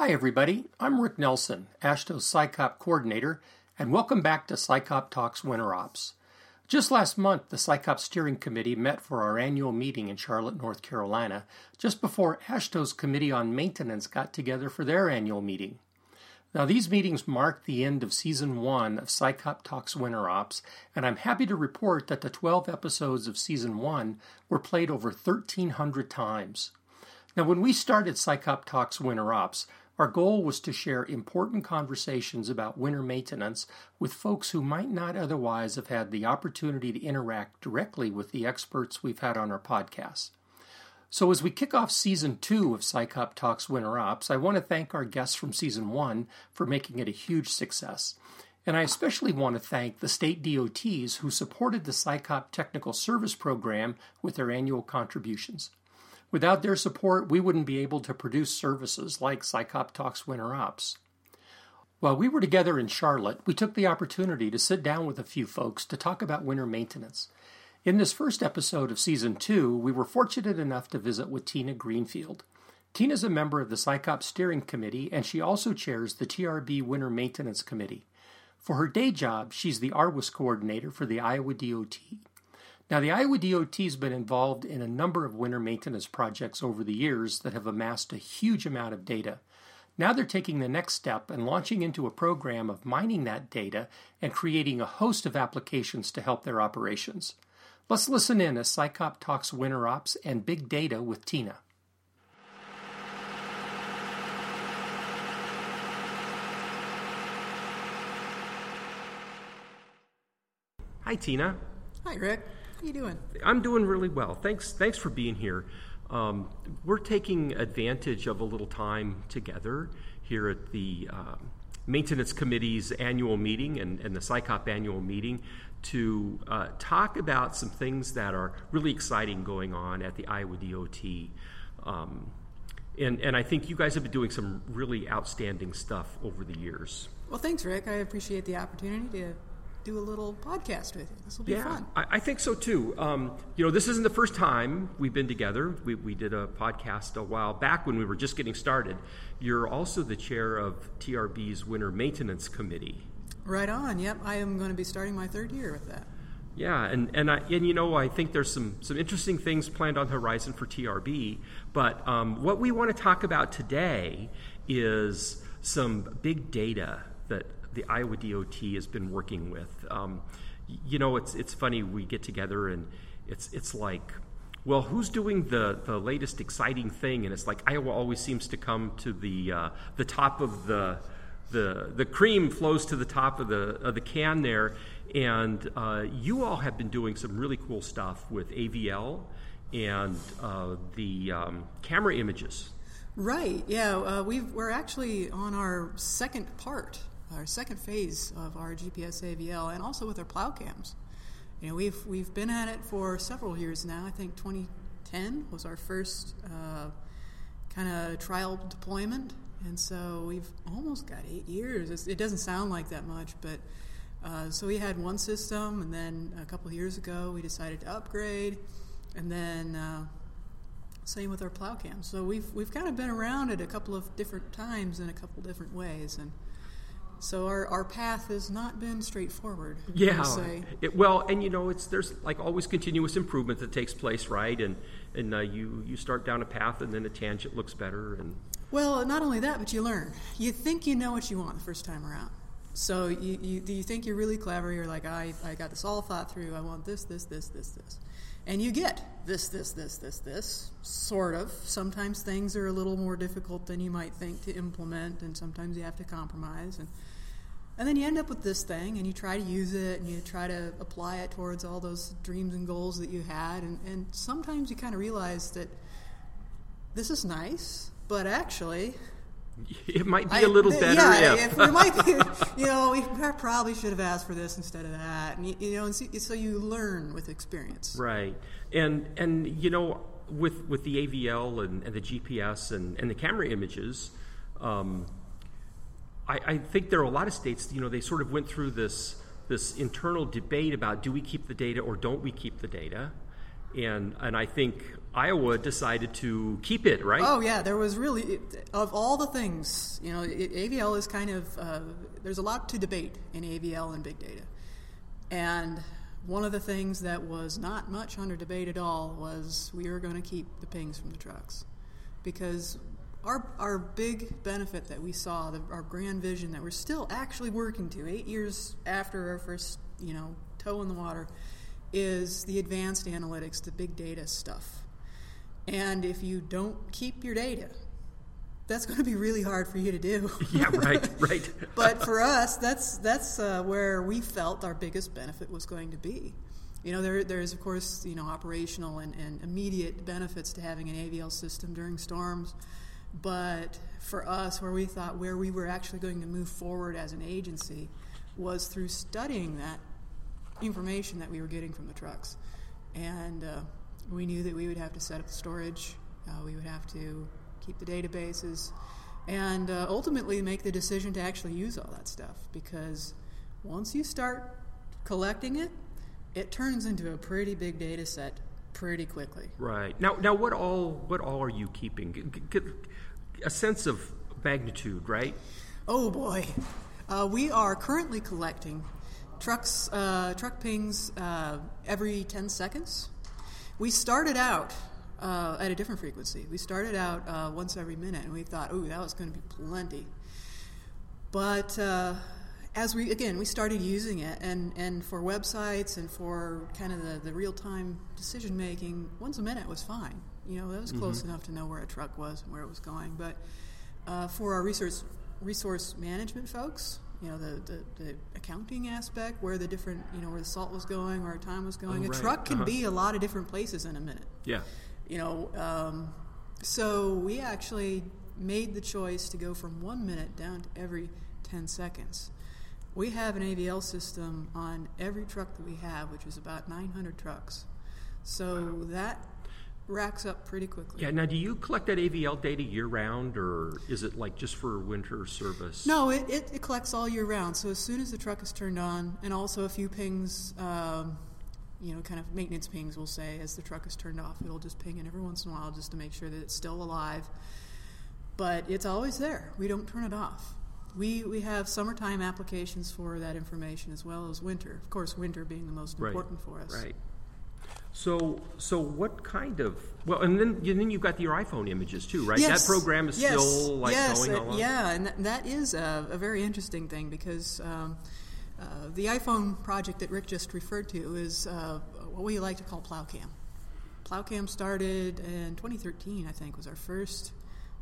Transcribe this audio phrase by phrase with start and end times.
[0.00, 0.66] Hi, everybody.
[0.78, 3.40] I'm Rick Nelson, AASHTO's SICOP coordinator,
[3.76, 6.12] and welcome back to SICOP Talks Winter Ops.
[6.68, 10.82] Just last month, the SICOP Steering Committee met for our annual meeting in Charlotte, North
[10.82, 11.46] Carolina,
[11.78, 15.80] just before AASHTO's Committee on Maintenance got together for their annual meeting.
[16.54, 20.62] Now, these meetings mark the end of Season 1 of SICOP Talks Winter Ops,
[20.94, 25.08] and I'm happy to report that the 12 episodes of Season 1 were played over
[25.08, 26.70] 1,300 times.
[27.36, 29.66] Now, when we started SICOP Talks Winter Ops,
[29.98, 33.66] our goal was to share important conversations about winter maintenance
[33.98, 38.46] with folks who might not otherwise have had the opportunity to interact directly with the
[38.46, 40.30] experts we've had on our podcast.
[41.10, 44.60] So, as we kick off season two of SICOP Talks Winter Ops, I want to
[44.60, 48.14] thank our guests from season one for making it a huge success.
[48.66, 53.34] And I especially want to thank the state DOTs who supported the SICOP Technical Service
[53.34, 55.70] Program with their annual contributions.
[56.30, 60.98] Without their support, we wouldn't be able to produce services like SICOP Talks Winter Ops.
[62.00, 65.24] While we were together in Charlotte, we took the opportunity to sit down with a
[65.24, 67.28] few folks to talk about winter maintenance.
[67.84, 71.72] In this first episode of season two, we were fortunate enough to visit with Tina
[71.72, 72.44] Greenfield.
[72.92, 76.82] Tina is a member of the SICOP Steering Committee, and she also chairs the TRB
[76.82, 78.04] Winter Maintenance Committee.
[78.58, 81.98] For her day job, she's the RWIS coordinator for the Iowa DOT.
[82.90, 86.82] Now, the Iowa DOT has been involved in a number of winter maintenance projects over
[86.82, 89.40] the years that have amassed a huge amount of data.
[89.98, 93.88] Now they're taking the next step and launching into a program of mining that data
[94.22, 97.34] and creating a host of applications to help their operations.
[97.90, 101.56] Let's listen in as SICOP talks winter ops and big data with Tina.
[111.00, 111.56] Hi, Tina.
[112.04, 112.46] Hi, Rick.
[112.78, 113.18] How you doing?
[113.44, 114.34] I'm doing really well.
[114.34, 114.72] Thanks.
[114.72, 115.64] Thanks for being here.
[116.10, 116.48] Um,
[116.84, 119.90] we're taking advantage of a little time together
[120.22, 121.34] here at the uh,
[121.88, 125.42] Maintenance Committee's annual meeting and, and the SICOP annual meeting
[125.82, 130.56] to uh, talk about some things that are really exciting going on at the Iowa
[130.56, 131.00] DOT.
[131.84, 132.30] Um,
[132.96, 136.56] and, and I think you guys have been doing some really outstanding stuff over the
[136.58, 137.08] years.
[137.28, 137.88] Well, thanks, Rick.
[137.88, 139.34] I appreciate the opportunity to
[139.88, 141.16] do a little podcast with you.
[141.24, 141.86] This will be yeah, fun.
[141.96, 142.94] I, I think so too.
[142.98, 145.76] Um, you know, this isn't the first time we've been together.
[145.84, 148.98] We, we did a podcast a while back when we were just getting started.
[149.40, 153.06] You're also the chair of TRB's Winter Maintenance Committee.
[153.46, 153.98] Right on.
[153.98, 156.06] Yep, I am going to be starting my third year with that.
[156.54, 159.96] Yeah, and and I, and you know I think there's some some interesting things planned
[159.96, 161.38] on the horizon for TRB.
[161.72, 164.28] But um, what we want to talk about today
[164.66, 169.84] is some big data that the Iowa DOT has been working with.
[169.90, 170.22] Um,
[170.86, 172.86] you know, it's it's funny we get together and
[173.26, 174.12] it's it's like,
[174.64, 177.24] well, who's doing the the latest exciting thing?
[177.24, 180.98] And it's like Iowa always seems to come to the uh, the top of the
[181.50, 184.76] the the cream flows to the top of the of the can there.
[185.14, 189.20] And uh, you all have been doing some really cool stuff with AVL
[189.72, 192.70] and uh, the um, camera images.
[193.16, 193.64] Right.
[193.66, 193.96] Yeah.
[193.96, 197.00] Uh, we are actually on our second part
[197.34, 200.94] our second phase of our GPS AVL, and also with our plow cams.
[201.60, 204.04] You know, we've we've been at it for several years now.
[204.06, 206.90] I think 2010 was our first uh,
[207.74, 209.34] kind of trial deployment,
[209.64, 211.90] and so we've almost got eight years.
[211.90, 213.58] It's, it doesn't sound like that much, but
[214.24, 217.90] uh, so we had one system, and then a couple years ago we decided to
[217.90, 218.58] upgrade,
[219.16, 220.06] and then uh,
[221.04, 222.06] same with our plow cams.
[222.06, 225.12] So we've we've kind of been around it a couple of different times in a
[225.12, 226.30] couple different ways, and
[227.20, 229.78] so our, our path has not been straightforward.
[229.94, 230.24] Yeah.
[230.80, 234.60] It, well, and you know, it's there's like always continuous improvement that takes place, right?
[234.60, 234.76] And
[235.14, 238.14] and uh, you you start down a path, and then a tangent looks better.
[238.14, 238.36] And
[238.70, 240.12] well, not only that, but you learn.
[240.38, 242.30] You think you know what you want the first time around.
[242.74, 244.72] So you, you, you think you're really clever.
[244.72, 246.54] You're like, I, I got this all thought through.
[246.54, 247.98] I want this, this, this, this, this.
[248.46, 251.50] And you get this, this, this, this, this, sort of.
[251.50, 255.76] Sometimes things are a little more difficult than you might think to implement, and sometimes
[255.76, 256.78] you have to compromise.
[256.78, 256.86] And
[257.78, 260.10] and then you end up with this thing, and you try to use it, and
[260.10, 263.62] you try to apply it towards all those dreams and goals that you had.
[263.62, 265.68] And, and sometimes you kind of realize that
[266.94, 268.94] this is nice, but actually,
[269.86, 270.94] it might be I, a little better.
[270.94, 271.52] Yeah, if.
[271.52, 272.12] if we might be,
[272.60, 273.02] you know, we
[273.32, 276.06] probably should have asked for this instead of that, and you, you know, and so,
[276.18, 277.96] so, you learn with experience.
[277.96, 278.34] Right,
[278.72, 283.14] and and you know, with with the AVL and, and the GPS and, and the
[283.14, 284.10] camera images.
[284.60, 285.06] Um,
[286.28, 288.48] I, I think there are a lot of states, you know, they sort of went
[288.48, 289.16] through this
[289.48, 293.10] this internal debate about do we keep the data or don't we keep the data,
[293.76, 294.84] and and I think
[295.14, 297.22] Iowa decided to keep it, right?
[297.24, 298.40] Oh yeah, there was really
[298.74, 301.80] of all the things, you know, it, AVL is kind of uh,
[302.22, 304.42] there's a lot to debate in AVL and big data,
[305.30, 305.82] and
[306.26, 309.98] one of the things that was not much under debate at all was we were
[309.98, 311.64] going to keep the pings from the trucks.
[312.22, 312.78] Because
[313.24, 317.50] our our big benefit that we saw, the, our grand vision that we're still actually
[317.50, 321.26] working to, eight years after our first, you know, toe in the water,
[321.92, 324.84] is the advanced analytics, the big data stuff.
[325.66, 327.68] And if you don't keep your data,
[328.68, 330.30] that's going to be really hard for you to do.
[330.52, 331.50] yeah, right, right.
[331.74, 335.96] but for us, that's that's uh, where we felt our biggest benefit was going to
[335.96, 336.34] be.
[336.84, 340.88] You know, there there's of course you know operational and, and immediate benefits to having
[340.88, 342.54] an AVL system during storms,
[343.14, 347.12] but for us, where we thought where we were actually going to move forward as
[347.12, 347.88] an agency
[348.36, 349.78] was through studying that
[350.62, 352.36] information that we were getting from the trucks,
[352.94, 353.60] and uh,
[354.10, 355.94] we knew that we would have to set up the storage,
[356.28, 357.26] uh, we would have to
[357.64, 358.70] keep the databases,
[359.26, 363.14] and uh, ultimately make the decision to actually use all that stuff because
[363.64, 364.56] once you start
[365.04, 365.70] collecting it,
[366.34, 368.38] it turns into a pretty big data set
[368.72, 369.48] pretty quickly.
[369.58, 372.32] Right now, now what all what all are you keeping?
[373.44, 374.00] A sense of
[374.44, 375.34] magnitude, right?
[375.86, 376.46] Oh boy,
[377.08, 378.84] uh, we are currently collecting
[379.40, 383.08] trucks uh, truck pings uh, every ten seconds.
[383.78, 384.74] We started out
[385.20, 386.46] uh, at a different frequency.
[386.50, 389.38] We started out uh, once every minute, and we thought, "Oh, that was going to
[389.38, 390.06] be plenty."
[391.30, 392.14] But uh,
[392.74, 397.02] as we again we started using it and, and for websites and for kind of
[397.02, 400.92] the, the real time decision making once a minute was fine you know that was
[400.92, 401.30] close mm-hmm.
[401.30, 403.36] enough to know where a truck was and where it was going but
[404.06, 405.04] uh, for our resource
[405.40, 410.30] resource management folks you know the, the, the, accounting aspect where the different you know
[410.30, 412.18] where the salt was going where our time was going oh, right.
[412.18, 412.64] a truck can uh-huh.
[412.64, 414.60] be a lot of different places in a minute yeah
[415.08, 416.12] you know um,
[416.62, 418.02] so we actually
[418.36, 421.08] made the choice to go from one minute down to every
[421.44, 422.30] 10 seconds
[422.98, 427.16] we have an AVL system on every truck that we have, which is about 900
[427.16, 427.64] trucks.
[428.24, 428.86] So wow.
[428.90, 429.24] that
[429.88, 431.02] racks up pretty quickly.
[431.02, 431.10] Yeah.
[431.10, 434.78] Now, do you collect that AVL data year round, or is it like just for
[434.78, 435.86] winter service?
[435.86, 437.56] No, it, it, it collects all year round.
[437.56, 441.18] So as soon as the truck is turned on, and also a few pings, um,
[441.80, 444.58] you know, kind of maintenance pings, we'll say, as the truck is turned off, it'll
[444.58, 446.82] just ping in every once in a while just to make sure that it's still
[446.82, 447.28] alive.
[448.36, 449.52] But it's always there.
[449.58, 450.54] We don't turn it off.
[450.96, 454.80] We, we have summertime applications for that information as well as winter.
[454.82, 456.08] Of course, winter being the most right.
[456.08, 456.82] important for us.
[456.82, 456.94] Right.
[457.92, 459.76] So, so what kind of
[460.06, 462.38] well, and then and then you've got your iPhone images too, right?
[462.38, 462.62] Yes.
[462.62, 463.32] That program is yes.
[463.32, 464.18] still like yes.
[464.18, 464.58] going uh, along.
[464.58, 467.96] Yeah, and that is a, a very interesting thing because um,
[468.60, 468.64] uh,
[468.94, 471.80] the iPhone project that Rick just referred to is uh,
[472.12, 473.26] what we like to call PlowCam.
[474.04, 477.32] PlowCam started in 2013, I think, was our first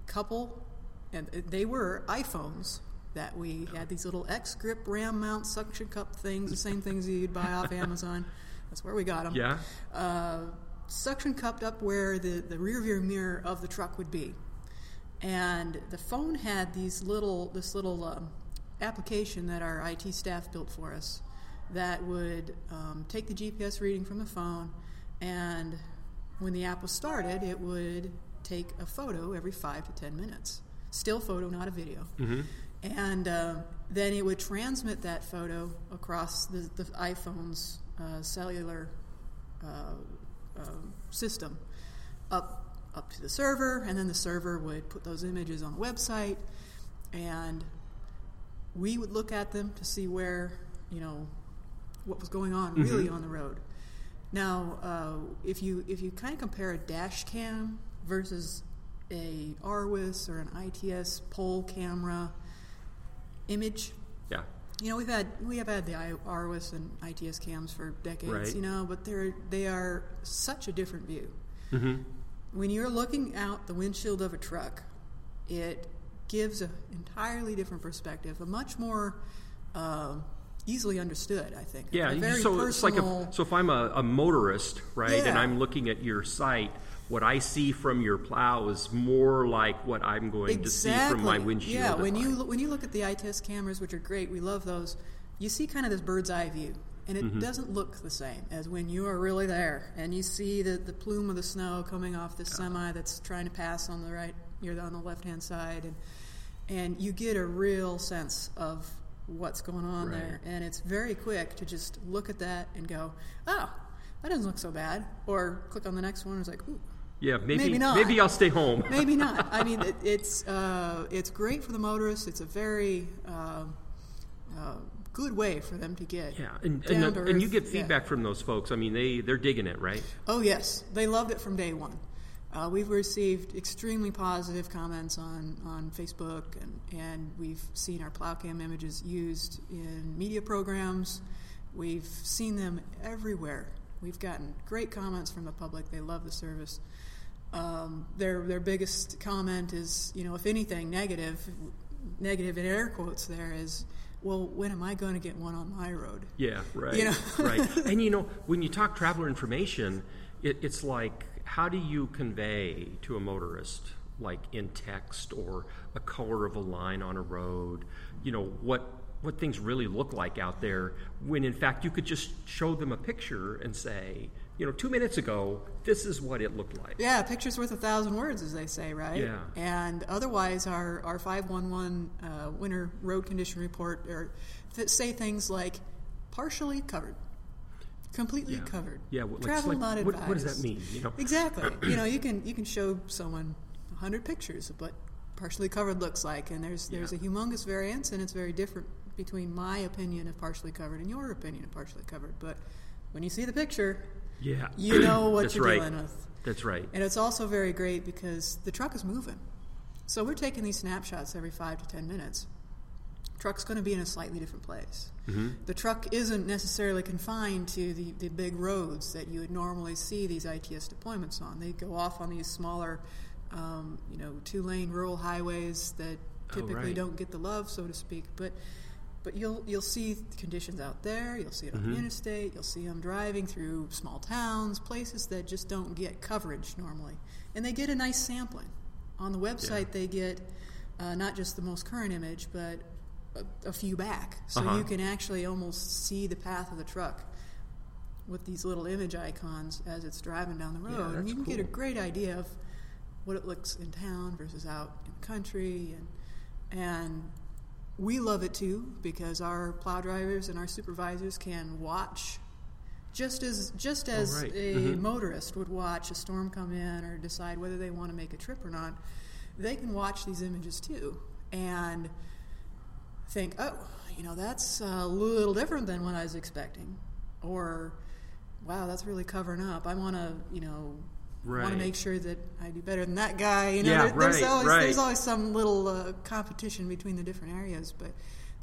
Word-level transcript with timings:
couple, 0.06 0.64
and 1.12 1.29
they 1.29 1.64
were 1.64 2.03
iPhones 2.08 2.81
that 3.14 3.37
we 3.37 3.67
had 3.75 3.88
these 3.88 4.05
little 4.05 4.26
X 4.29 4.55
grip 4.55 4.81
ram 4.87 5.20
mount 5.20 5.47
suction 5.47 5.87
cup 5.87 6.17
things, 6.17 6.50
the 6.50 6.56
same 6.56 6.82
things 6.82 7.08
you'd 7.08 7.32
buy 7.32 7.53
off 7.53 7.73
Amazon. 7.73 8.26
That's 8.76 8.84
where 8.84 8.94
we 8.94 9.05
got 9.05 9.25
them. 9.25 9.34
Yeah. 9.34 9.56
Uh, 9.94 10.40
suction 10.87 11.32
cupped 11.32 11.62
up 11.62 11.81
where 11.81 12.19
the, 12.19 12.43
the 12.43 12.58
rear 12.58 12.82
view 12.82 13.00
mirror 13.00 13.40
of 13.43 13.62
the 13.62 13.69
truck 13.69 13.96
would 13.96 14.11
be. 14.11 14.34
And 15.23 15.81
the 15.88 15.96
phone 15.96 16.34
had 16.34 16.75
these 16.75 17.02
little 17.02 17.46
this 17.55 17.75
little 17.75 18.05
um, 18.05 18.28
application 18.82 19.46
that 19.46 19.62
our 19.62 19.81
IT 19.88 20.12
staff 20.12 20.52
built 20.52 20.69
for 20.69 20.93
us 20.93 21.23
that 21.70 22.05
would 22.05 22.55
um, 22.70 23.06
take 23.08 23.28
the 23.28 23.32
GPS 23.32 23.81
reading 23.81 24.05
from 24.05 24.19
the 24.19 24.27
phone, 24.27 24.70
and 25.22 25.79
when 26.39 26.53
the 26.53 26.67
app 26.67 26.82
was 26.82 26.93
started, 26.93 27.43
it 27.43 27.58
would 27.58 28.12
take 28.43 28.67
a 28.79 28.84
photo 28.84 29.32
every 29.32 29.53
five 29.53 29.86
to 29.86 29.93
ten 29.93 30.15
minutes. 30.15 30.60
Still 30.91 31.19
photo, 31.19 31.48
not 31.48 31.67
a 31.67 31.70
video. 31.70 32.06
Mm-hmm 32.19 32.43
and 32.82 33.27
uh, 33.27 33.55
then 33.91 34.12
it 34.12 34.24
would 34.24 34.39
transmit 34.39 35.03
that 35.03 35.24
photo 35.24 35.70
across 35.91 36.46
the, 36.46 36.70
the 36.77 36.84
iPhone's 36.93 37.79
uh, 38.00 38.22
cellular 38.22 38.88
uh, 39.65 39.94
um, 40.58 40.93
system 41.10 41.58
up 42.31 42.62
up 42.94 43.10
to 43.12 43.20
the 43.20 43.29
server, 43.29 43.84
and 43.86 43.98
then 43.98 44.08
the 44.08 44.15
server 44.15 44.58
would 44.58 44.88
put 44.88 45.05
those 45.05 45.22
images 45.22 45.62
on 45.62 45.74
the 45.74 45.81
website, 45.81 46.36
and 47.12 47.62
we 48.74 48.96
would 48.96 49.10
look 49.10 49.32
at 49.32 49.53
them 49.53 49.72
to 49.76 49.84
see 49.84 50.08
where 50.08 50.53
you 50.91 51.00
know 51.00 51.26
what 52.05 52.20
was 52.20 52.29
going 52.29 52.55
on 52.55 52.74
really 52.74 53.05
mm-hmm. 53.05 53.15
on 53.15 53.22
the 53.22 53.29
road. 53.29 53.58
Now, 54.32 54.79
uh, 54.82 55.34
if 55.44 55.62
you 55.62 55.84
if 55.88 56.00
you 56.00 56.10
kind 56.10 56.32
of 56.32 56.41
compare 56.41 56.72
a 56.72 56.79
dash 56.79 57.24
cam 57.24 57.79
versus 58.06 58.62
a 59.10 59.55
RWIS 59.62 60.29
or 60.29 60.41
an 60.41 60.50
ITS 60.67 61.20
pole 61.31 61.62
camera, 61.62 62.32
image. 63.48 63.93
You 64.83 64.91
know, 64.91 64.97
we've 64.97 65.09
had 65.09 65.27
we 65.43 65.56
have 65.56 65.69
had 65.69 65.87
the 65.87 65.93
RWIS 65.93 66.73
and 66.73 66.91
ITS 67.06 67.39
cams 67.39 67.73
for 67.73 67.91
decades. 68.03 68.33
Right. 68.33 68.55
You 68.55 68.61
know, 68.61 68.85
but 68.89 69.05
they're 69.05 69.35
they 69.51 69.67
are 69.67 70.05
such 70.23 70.69
a 70.69 70.73
different 70.73 71.06
view. 71.06 71.31
Mm-hmm. 71.73 72.03
When 72.53 72.71
you're 72.71 72.89
looking 72.89 73.35
out 73.37 73.67
the 73.67 73.75
windshield 73.75 74.21
of 74.21 74.35
a 74.35 74.39
truck, 74.39 74.83
it 75.49 75.87
gives 76.29 76.61
an 76.61 76.71
entirely 76.93 77.55
different 77.55 77.83
perspective, 77.83 78.41
a 78.41 78.47
much 78.47 78.79
more 78.79 79.17
uh, 79.75 80.17
easily 80.67 80.99
understood. 80.99 81.55
I 81.59 81.65
think. 81.65 81.89
Yeah. 81.91 82.11
so 82.11 82.56
personal, 82.56 82.67
it's 82.67 82.83
like 82.83 82.97
a, 82.97 83.29
so 83.33 83.43
if 83.43 83.53
I'm 83.53 83.71
a, 83.71 83.93
a 83.95 84.03
motorist, 84.03 84.83
right, 84.95 85.13
yeah. 85.13 85.29
and 85.29 85.39
I'm 85.39 85.59
looking 85.59 85.89
at 85.89 86.03
your 86.03 86.23
site 86.23 86.71
what 87.08 87.22
I 87.22 87.39
see 87.39 87.72
from 87.72 88.01
your 88.01 88.19
plow 88.19 88.69
is 88.69 88.93
more 88.93 89.46
like 89.46 89.86
what 89.86 90.05
I'm 90.05 90.31
going 90.31 90.51
exactly. 90.51 90.65
to 90.65 90.70
see 90.70 91.10
from 91.10 91.22
my 91.22 91.39
windshield. 91.39 91.75
Yeah, 91.75 91.94
when 91.94 92.17
you 92.17 92.44
when 92.44 92.58
you 92.58 92.69
look 92.69 92.82
at 92.82 92.93
the 92.93 93.03
ITS 93.03 93.41
cameras, 93.41 93.81
which 93.81 93.94
are 93.94 93.98
great, 93.98 94.31
we 94.31 94.41
love 94.41 94.65
those. 94.65 94.96
You 95.39 95.48
see 95.48 95.67
kind 95.67 95.86
of 95.86 95.93
this 95.93 96.01
bird's 96.01 96.31
eye 96.31 96.48
view, 96.48 96.75
and 97.06 97.17
it 97.17 97.25
mm-hmm. 97.25 97.39
doesn't 97.41 97.70
look 97.70 98.03
the 98.03 98.10
same 98.10 98.44
as 98.51 98.69
when 98.69 98.89
you 98.89 99.06
are 99.06 99.19
really 99.19 99.46
there 99.46 99.93
and 99.96 100.15
you 100.15 100.22
see 100.22 100.63
the, 100.63 100.79
the 100.79 100.93
plume 100.93 101.31
of 101.31 101.36
the 101.36 101.43
snow 101.43 101.84
coming 101.89 102.17
off 102.17 102.36
the 102.36 102.44
semi 102.44 102.91
that's 102.93 103.20
trying 103.20 103.44
to 103.44 103.51
pass 103.51 103.89
on 103.89 104.03
the 104.03 104.13
right, 104.13 104.34
you're 104.60 104.81
on 104.81 104.93
the 104.93 104.98
left 104.98 105.25
hand 105.25 105.43
side, 105.43 105.84
and 105.84 105.94
and 106.69 107.01
you 107.01 107.13
get 107.13 107.36
a 107.36 107.46
real 107.46 107.98
sense 107.98 108.51
of 108.56 108.91
what's 109.27 109.60
going 109.60 109.84
on 109.84 110.08
right. 110.08 110.19
there, 110.19 110.41
and 110.44 110.65
it's 110.65 110.81
very 110.81 111.15
quick 111.15 111.55
to 111.56 111.65
just 111.65 111.98
look 112.08 112.29
at 112.29 112.41
that 112.41 112.69
and 112.75 112.89
go, 112.89 113.13
oh, 113.46 113.70
that 114.22 114.31
doesn't 114.31 114.46
look 114.46 114.58
so 114.58 114.70
bad. 114.72 115.05
Or 115.27 115.63
click 115.70 115.86
on 115.86 115.94
the 115.94 116.03
next 116.03 116.25
one 116.25 116.34
and 116.34 116.41
it's 116.41 116.48
like, 116.48 116.67
ooh, 116.69 116.81
Yeah, 117.20 117.39
maybe 117.39 117.56
Maybe 117.56 117.79
not. 117.79 117.96
maybe 117.96 118.20
I'll 118.20 118.29
stay 118.29 118.49
home. 118.51 118.85
maybe 118.91 119.17
not. 119.17 119.46
I 119.53 119.65
mean, 119.65 119.81
it, 119.82 119.94
it's 120.05 120.46
uh, 120.46 121.06
it's 121.11 121.31
great 121.31 121.65
for 121.65 121.73
the 121.73 121.79
motorists. 121.79 122.27
It's 122.27 122.41
a 122.41 122.44
very 122.44 123.08
uh, 123.27 123.65
uh, 124.56 124.75
good 125.15 125.35
way 125.35 125.61
for 125.61 125.77
them 125.77 125.96
to 125.96 126.05
get 126.05 126.39
Yeah, 126.39 126.49
and 126.63 126.85
and, 126.91 127.17
and 127.17 127.41
you 127.43 127.49
get 127.49 127.65
Yeah. 127.65 127.70
feedback 127.70 128.06
from 128.06 128.23
those 128.23 128.43
folks. 128.43 128.70
I 128.70 128.77
mean, 128.77 128.93
they 128.93 129.20
they're 129.23 129.39
digging 129.39 129.67
it, 129.67 129.81
right? 129.81 130.03
Oh 130.29 130.41
yes, 130.41 130.85
they 130.93 131.06
loved 131.06 131.31
it 131.31 131.41
from 131.41 131.56
day 131.56 131.73
one. 131.73 131.99
Uh, 132.53 132.70
we've 132.70 132.89
received 132.89 133.55
extremely 133.55 134.11
positive 134.11 134.70
comments 134.70 135.19
on, 135.19 135.58
on 135.67 135.91
Facebook, 135.91 136.56
and, 136.63 136.81
and 136.99 137.31
we've 137.39 137.61
seen 137.75 138.01
our 138.03 138.11
PlowCam 138.11 138.63
images 138.63 139.03
used 139.05 139.61
in 139.70 140.17
media 140.17 140.41
programs. 140.41 141.20
We've 141.75 142.05
seen 142.06 142.56
them 142.56 142.81
everywhere. 143.05 143.67
We've 144.06 144.20
gotten 144.20 144.55
great 144.67 144.93
comments 144.93 145.32
from 145.32 145.46
the 145.46 145.51
public. 145.51 145.91
They 145.91 145.98
love 145.98 146.25
the 146.25 146.31
service. 146.31 146.79
Um, 147.53 148.06
their 148.17 148.43
their 148.43 148.60
biggest 148.60 149.19
comment 149.19 149.72
is, 149.72 150.13
you 150.15 150.22
know, 150.22 150.36
if 150.36 150.46
anything, 150.46 150.91
negative, 150.91 151.44
negative 152.20 152.56
in 152.56 152.67
air 152.67 152.86
quotes. 152.89 153.27
There 153.27 153.53
is, 153.53 153.84
well, 154.22 154.46
when 154.46 154.70
am 154.70 154.81
I 154.81 154.94
going 154.94 155.15
to 155.15 155.19
get 155.19 155.36
one 155.36 155.56
on 155.56 155.77
my 155.77 155.93
road? 155.93 156.22
Yeah, 156.36 156.60
right. 156.72 156.94
You 156.94 157.06
know? 157.06 157.17
right. 157.41 157.77
And 157.79 158.01
you 158.01 158.10
know, 158.10 158.29
when 158.46 158.63
you 158.63 158.69
talk 158.69 158.94
traveler 158.94 159.27
information, 159.27 160.05
it, 160.41 160.58
it's 160.63 160.84
like, 160.84 161.25
how 161.43 161.69
do 161.69 161.77
you 161.77 162.06
convey 162.06 162.86
to 163.03 163.17
a 163.17 163.20
motorist, 163.20 163.82
like 164.20 164.39
in 164.53 164.69
text 164.69 165.32
or 165.32 165.67
a 165.96 166.01
color 166.01 166.46
of 166.46 166.55
a 166.55 166.60
line 166.60 167.03
on 167.03 167.17
a 167.17 167.22
road, 167.22 167.84
you 168.22 168.31
know, 168.31 168.44
what 168.60 168.86
what 169.23 169.39
things 169.39 169.58
really 169.58 169.87
look 169.87 170.13
like 170.13 170.39
out 170.39 170.61
there 170.61 170.93
when 171.27 171.44
in 171.44 171.53
fact 171.53 171.85
you 171.85 171.91
could 171.91 172.05
just 172.05 172.31
show 172.46 172.75
them 172.75 172.93
a 172.93 172.96
picture 172.96 173.56
and 173.56 173.75
say, 173.75 174.29
you 174.58 174.65
know, 174.67 174.73
two 174.73 174.89
minutes 174.89 175.19
ago, 175.19 175.61
this 175.85 176.06
is 176.06 176.20
what 176.23 176.41
it 176.41 176.56
looked 176.56 176.79
like. 176.82 176.94
Yeah, 176.99 177.20
a 177.20 177.25
picture's 177.25 177.58
worth 177.58 177.73
a 177.73 177.77
thousand 177.77 178.15
words, 178.15 178.41
as 178.43 178.55
they 178.55 178.67
say, 178.67 178.94
right? 178.94 179.20
Yeah. 179.23 179.39
And 179.56 180.03
otherwise, 180.05 180.67
our, 180.67 181.03
our 181.05 181.19
511 181.19 182.11
uh, 182.23 182.51
winter 182.53 182.91
road 183.03 183.27
condition 183.27 183.61
report 183.61 184.05
or 184.08 184.31
th- 184.75 184.89
say 184.89 185.13
things 185.13 185.51
like 185.51 185.75
partially 186.31 186.81
covered, 186.81 187.17
completely 188.15 188.55
Yeah. 188.55 188.61
covered, 188.61 189.01
Yeah, 189.11 189.25
well, 189.25 189.41
travel 189.41 189.70
like, 189.70 189.79
not 189.79 189.99
what- 190.05 190.15
advised. 190.15 190.29
what 190.29 190.39
does 190.39 190.56
that 190.56 190.63
mean, 190.67 190.81
you 190.93 191.03
know? 191.03 191.13
Exactly. 191.19 191.65
you 191.91 191.96
know, 191.96 192.05
you 192.05 192.19
can 192.19 192.43
you 192.46 192.55
can 192.55 192.65
show 192.65 192.99
someone 193.08 193.55
100 193.93 194.25
pictures 194.25 194.70
of 194.70 194.81
what 194.81 194.93
partially 195.37 195.69
covered 195.69 196.01
looks 196.01 196.25
like, 196.25 196.51
and 196.51 196.63
there's 196.65 196.89
there's 196.89 197.13
Yeah. 197.13 197.19
a 197.19 197.23
humongous 197.23 197.67
variance, 197.67 198.13
and 198.13 198.23
it's 198.23 198.32
very 198.32 198.53
different 198.53 198.87
between 199.17 199.55
my 199.55 199.79
opinion 199.79 200.29
of 200.29 200.39
partially 200.39 200.73
covered 200.73 201.01
and 201.01 201.08
your 201.08 201.31
opinion 201.31 201.65
of 201.65 201.70
partially 201.73 202.03
covered. 202.06 202.35
But 202.39 202.56
when 203.13 203.23
you 203.23 203.31
see 203.31 203.44
the 203.44 203.53
picture, 203.53 204.03
Yeah. 204.41 204.69
you 204.77 205.01
know 205.01 205.31
what 205.31 205.55
you're 205.55 205.65
right. 205.65 205.75
dealing 205.77 205.96
with. 205.96 206.27
That's 206.44 206.65
right. 206.65 206.89
And 206.93 207.03
it's 207.03 207.17
also 207.17 207.46
very 207.46 207.73
great 207.73 208.05
because 208.05 208.56
the 208.65 208.70
truck 208.70 208.94
is 208.94 209.05
moving. 209.05 209.39
So 210.06 210.23
we're 210.23 210.35
taking 210.35 210.63
these 210.63 210.79
snapshots 210.79 211.35
every 211.35 211.51
five 211.51 211.82
to 211.82 211.89
ten 211.89 212.06
minutes. 212.06 212.46
Truck's 213.41 213.65
going 213.65 213.77
to 213.77 213.82
be 213.82 213.93
in 213.93 214.01
a 214.01 214.06
slightly 214.06 214.39
different 214.39 214.63
place. 214.63 215.11
The 215.67 215.75
truck 215.75 216.06
isn't 216.15 216.46
necessarily 216.46 217.03
confined 217.03 217.67
to 217.70 217.93
the, 217.93 218.13
the 218.20 218.29
big 218.29 218.55
roads 218.55 219.13
that 219.13 219.27
you 219.27 219.41
would 219.41 219.51
normally 219.51 219.96
see 219.96 220.29
these 220.29 220.44
ITS 220.44 220.89
deployments 220.89 221.43
on. 221.43 221.58
They 221.58 221.73
go 221.73 221.96
off 221.96 222.20
on 222.20 222.31
these 222.31 222.46
smaller, 222.46 223.01
um, 223.51 223.99
you 224.08 224.19
know, 224.19 224.35
two 224.44 224.63
lane 224.63 224.91
rural 224.91 225.17
highways 225.17 225.93
that 225.99 226.17
Oh, 226.53 226.55
typically 226.55 226.75
right. 226.77 226.94
don't 226.94 227.17
get 227.17 227.32
the 227.32 227.39
love, 227.39 227.69
so 227.69 227.89
to 227.89 227.93
speak. 227.93 228.23
But 228.37 228.53
but 229.27 229.37
you'll 229.37 229.61
you'll 229.67 229.83
see 229.83 230.17
conditions 230.39 230.81
out 230.81 231.03
there. 231.03 231.37
You'll 231.37 231.51
see 231.51 231.67
it 231.67 231.75
on 231.75 231.81
Mm-hmm. 231.81 231.93
the 231.93 231.99
interstate. 231.99 232.55
You'll 232.55 232.63
see 232.63 232.87
them 232.87 233.01
driving 233.01 233.45
through 233.45 233.89
small 233.91 234.21
towns, 234.21 234.79
places 234.79 235.27
that 235.27 235.49
just 235.49 235.69
don't 235.69 235.95
get 235.97 236.21
coverage 236.21 236.75
normally, 236.79 237.15
and 237.56 237.65
they 237.65 237.73
get 237.73 237.91
a 237.91 237.95
nice 237.97 238.19
sampling. 238.19 238.69
On 239.19 239.33
the 239.33 239.39
website, 239.39 239.91
they 239.91 240.06
get 240.06 240.41
uh, 241.01 241.17
not 241.17 241.35
just 241.35 241.56
the 241.56 241.63
most 241.63 241.85
current 241.85 242.13
image, 242.13 242.47
but 242.53 242.79
a, 243.35 243.69
a 243.69 243.73
few 243.73 243.97
back, 243.97 244.39
so 244.47 244.61
Uh-huh. 244.61 244.79
you 244.79 244.85
can 244.85 245.01
actually 245.01 245.45
almost 245.45 246.06
see 246.06 246.27
the 246.29 246.37
path 246.37 246.71
of 246.71 246.79
the 246.79 246.85
truck 246.85 247.23
with 248.29 248.45
these 248.47 248.65
little 248.65 248.87
image 248.87 249.15
icons 249.17 249.83
as 249.87 250.05
it's 250.05 250.21
driving 250.21 250.56
down 250.59 250.81
the 250.81 250.89
Yeah, 250.91 250.99
road, 250.99 251.17
and 251.17 251.29
you 251.29 251.35
can 251.35 251.45
get 251.45 251.59
a 251.61 251.65
great 251.65 251.99
idea 251.99 252.39
of 252.39 252.47
what 253.25 253.37
it 253.37 253.45
looks 253.45 253.75
in 253.77 253.91
town 253.91 254.37
versus 254.37 254.65
out 254.67 254.93
in 255.05 255.13
the 255.21 255.27
country, 255.27 255.95
and 255.99 256.06
and 256.81 257.23
we 257.98 258.20
love 258.20 258.43
it 258.43 258.53
too 258.55 258.93
because 259.03 259.41
our 259.41 259.72
plow 259.72 260.00
drivers 260.00 260.48
and 260.48 260.58
our 260.58 260.67
supervisors 260.67 261.38
can 261.38 261.81
watch 261.81 262.38
just 263.12 263.43
as 263.43 263.70
just 263.76 264.08
as 264.08 264.36
Oh, 264.36 264.43
right. 264.43 264.53
a 264.55 264.74
Mhm. 264.74 265.00
motorist 265.00 265.56
would 265.56 265.69
watch 265.69 266.10
a 266.10 266.15
storm 266.15 266.50
come 266.50 266.72
in 266.72 267.05
or 267.05 267.17
decide 267.17 267.56
whether 267.58 267.79
they 267.79 267.91
want 267.91 268.10
to 268.10 268.17
make 268.17 268.34
a 268.34 268.36
trip 268.36 268.62
or 268.65 268.70
not. 268.70 268.94
They 269.58 269.74
can 269.76 269.94
watch 269.94 270.26
these 270.26 270.43
images 270.43 270.81
too 270.81 271.19
and 271.50 272.10
think, 273.29 273.55
"Oh, 273.58 273.74
you 274.17 274.22
know, 274.22 274.34
that's 274.34 274.81
a 274.82 275.06
little 275.06 275.55
different 275.55 275.86
than 275.86 276.05
what 276.05 276.15
I 276.15 276.22
was 276.22 276.34
expecting," 276.34 276.98
or 277.43 277.94
"Wow, 278.67 278.86
that's 278.86 279.06
really 279.06 279.24
covering 279.24 279.62
up. 279.62 279.86
I 279.86 279.94
want 279.94 280.17
to, 280.17 280.34
you 280.53 280.60
know." 280.60 280.96
Want 281.46 281.72
to 281.72 281.79
make 281.79 281.94
sure 281.94 282.19
that 282.19 282.38
I 282.62 282.70
do 282.70 282.81
better 282.82 283.05
than 283.05 283.15
that 283.17 283.38
guy. 283.38 283.70
You 283.70 283.82
know, 283.82 283.91
Yeah, 283.91 284.03
there- 284.08 284.19
there's 284.19 284.43
right, 284.43 284.50
always 284.50 284.67
right. 284.69 284.81
there's 284.82 284.98
always 284.98 285.19
some 285.20 285.53
little 285.55 285.88
uh, 285.88 286.12
competition 286.24 286.88
between 286.88 287.17
the 287.17 287.22
different 287.22 287.55
areas, 287.55 287.93
but 287.96 288.12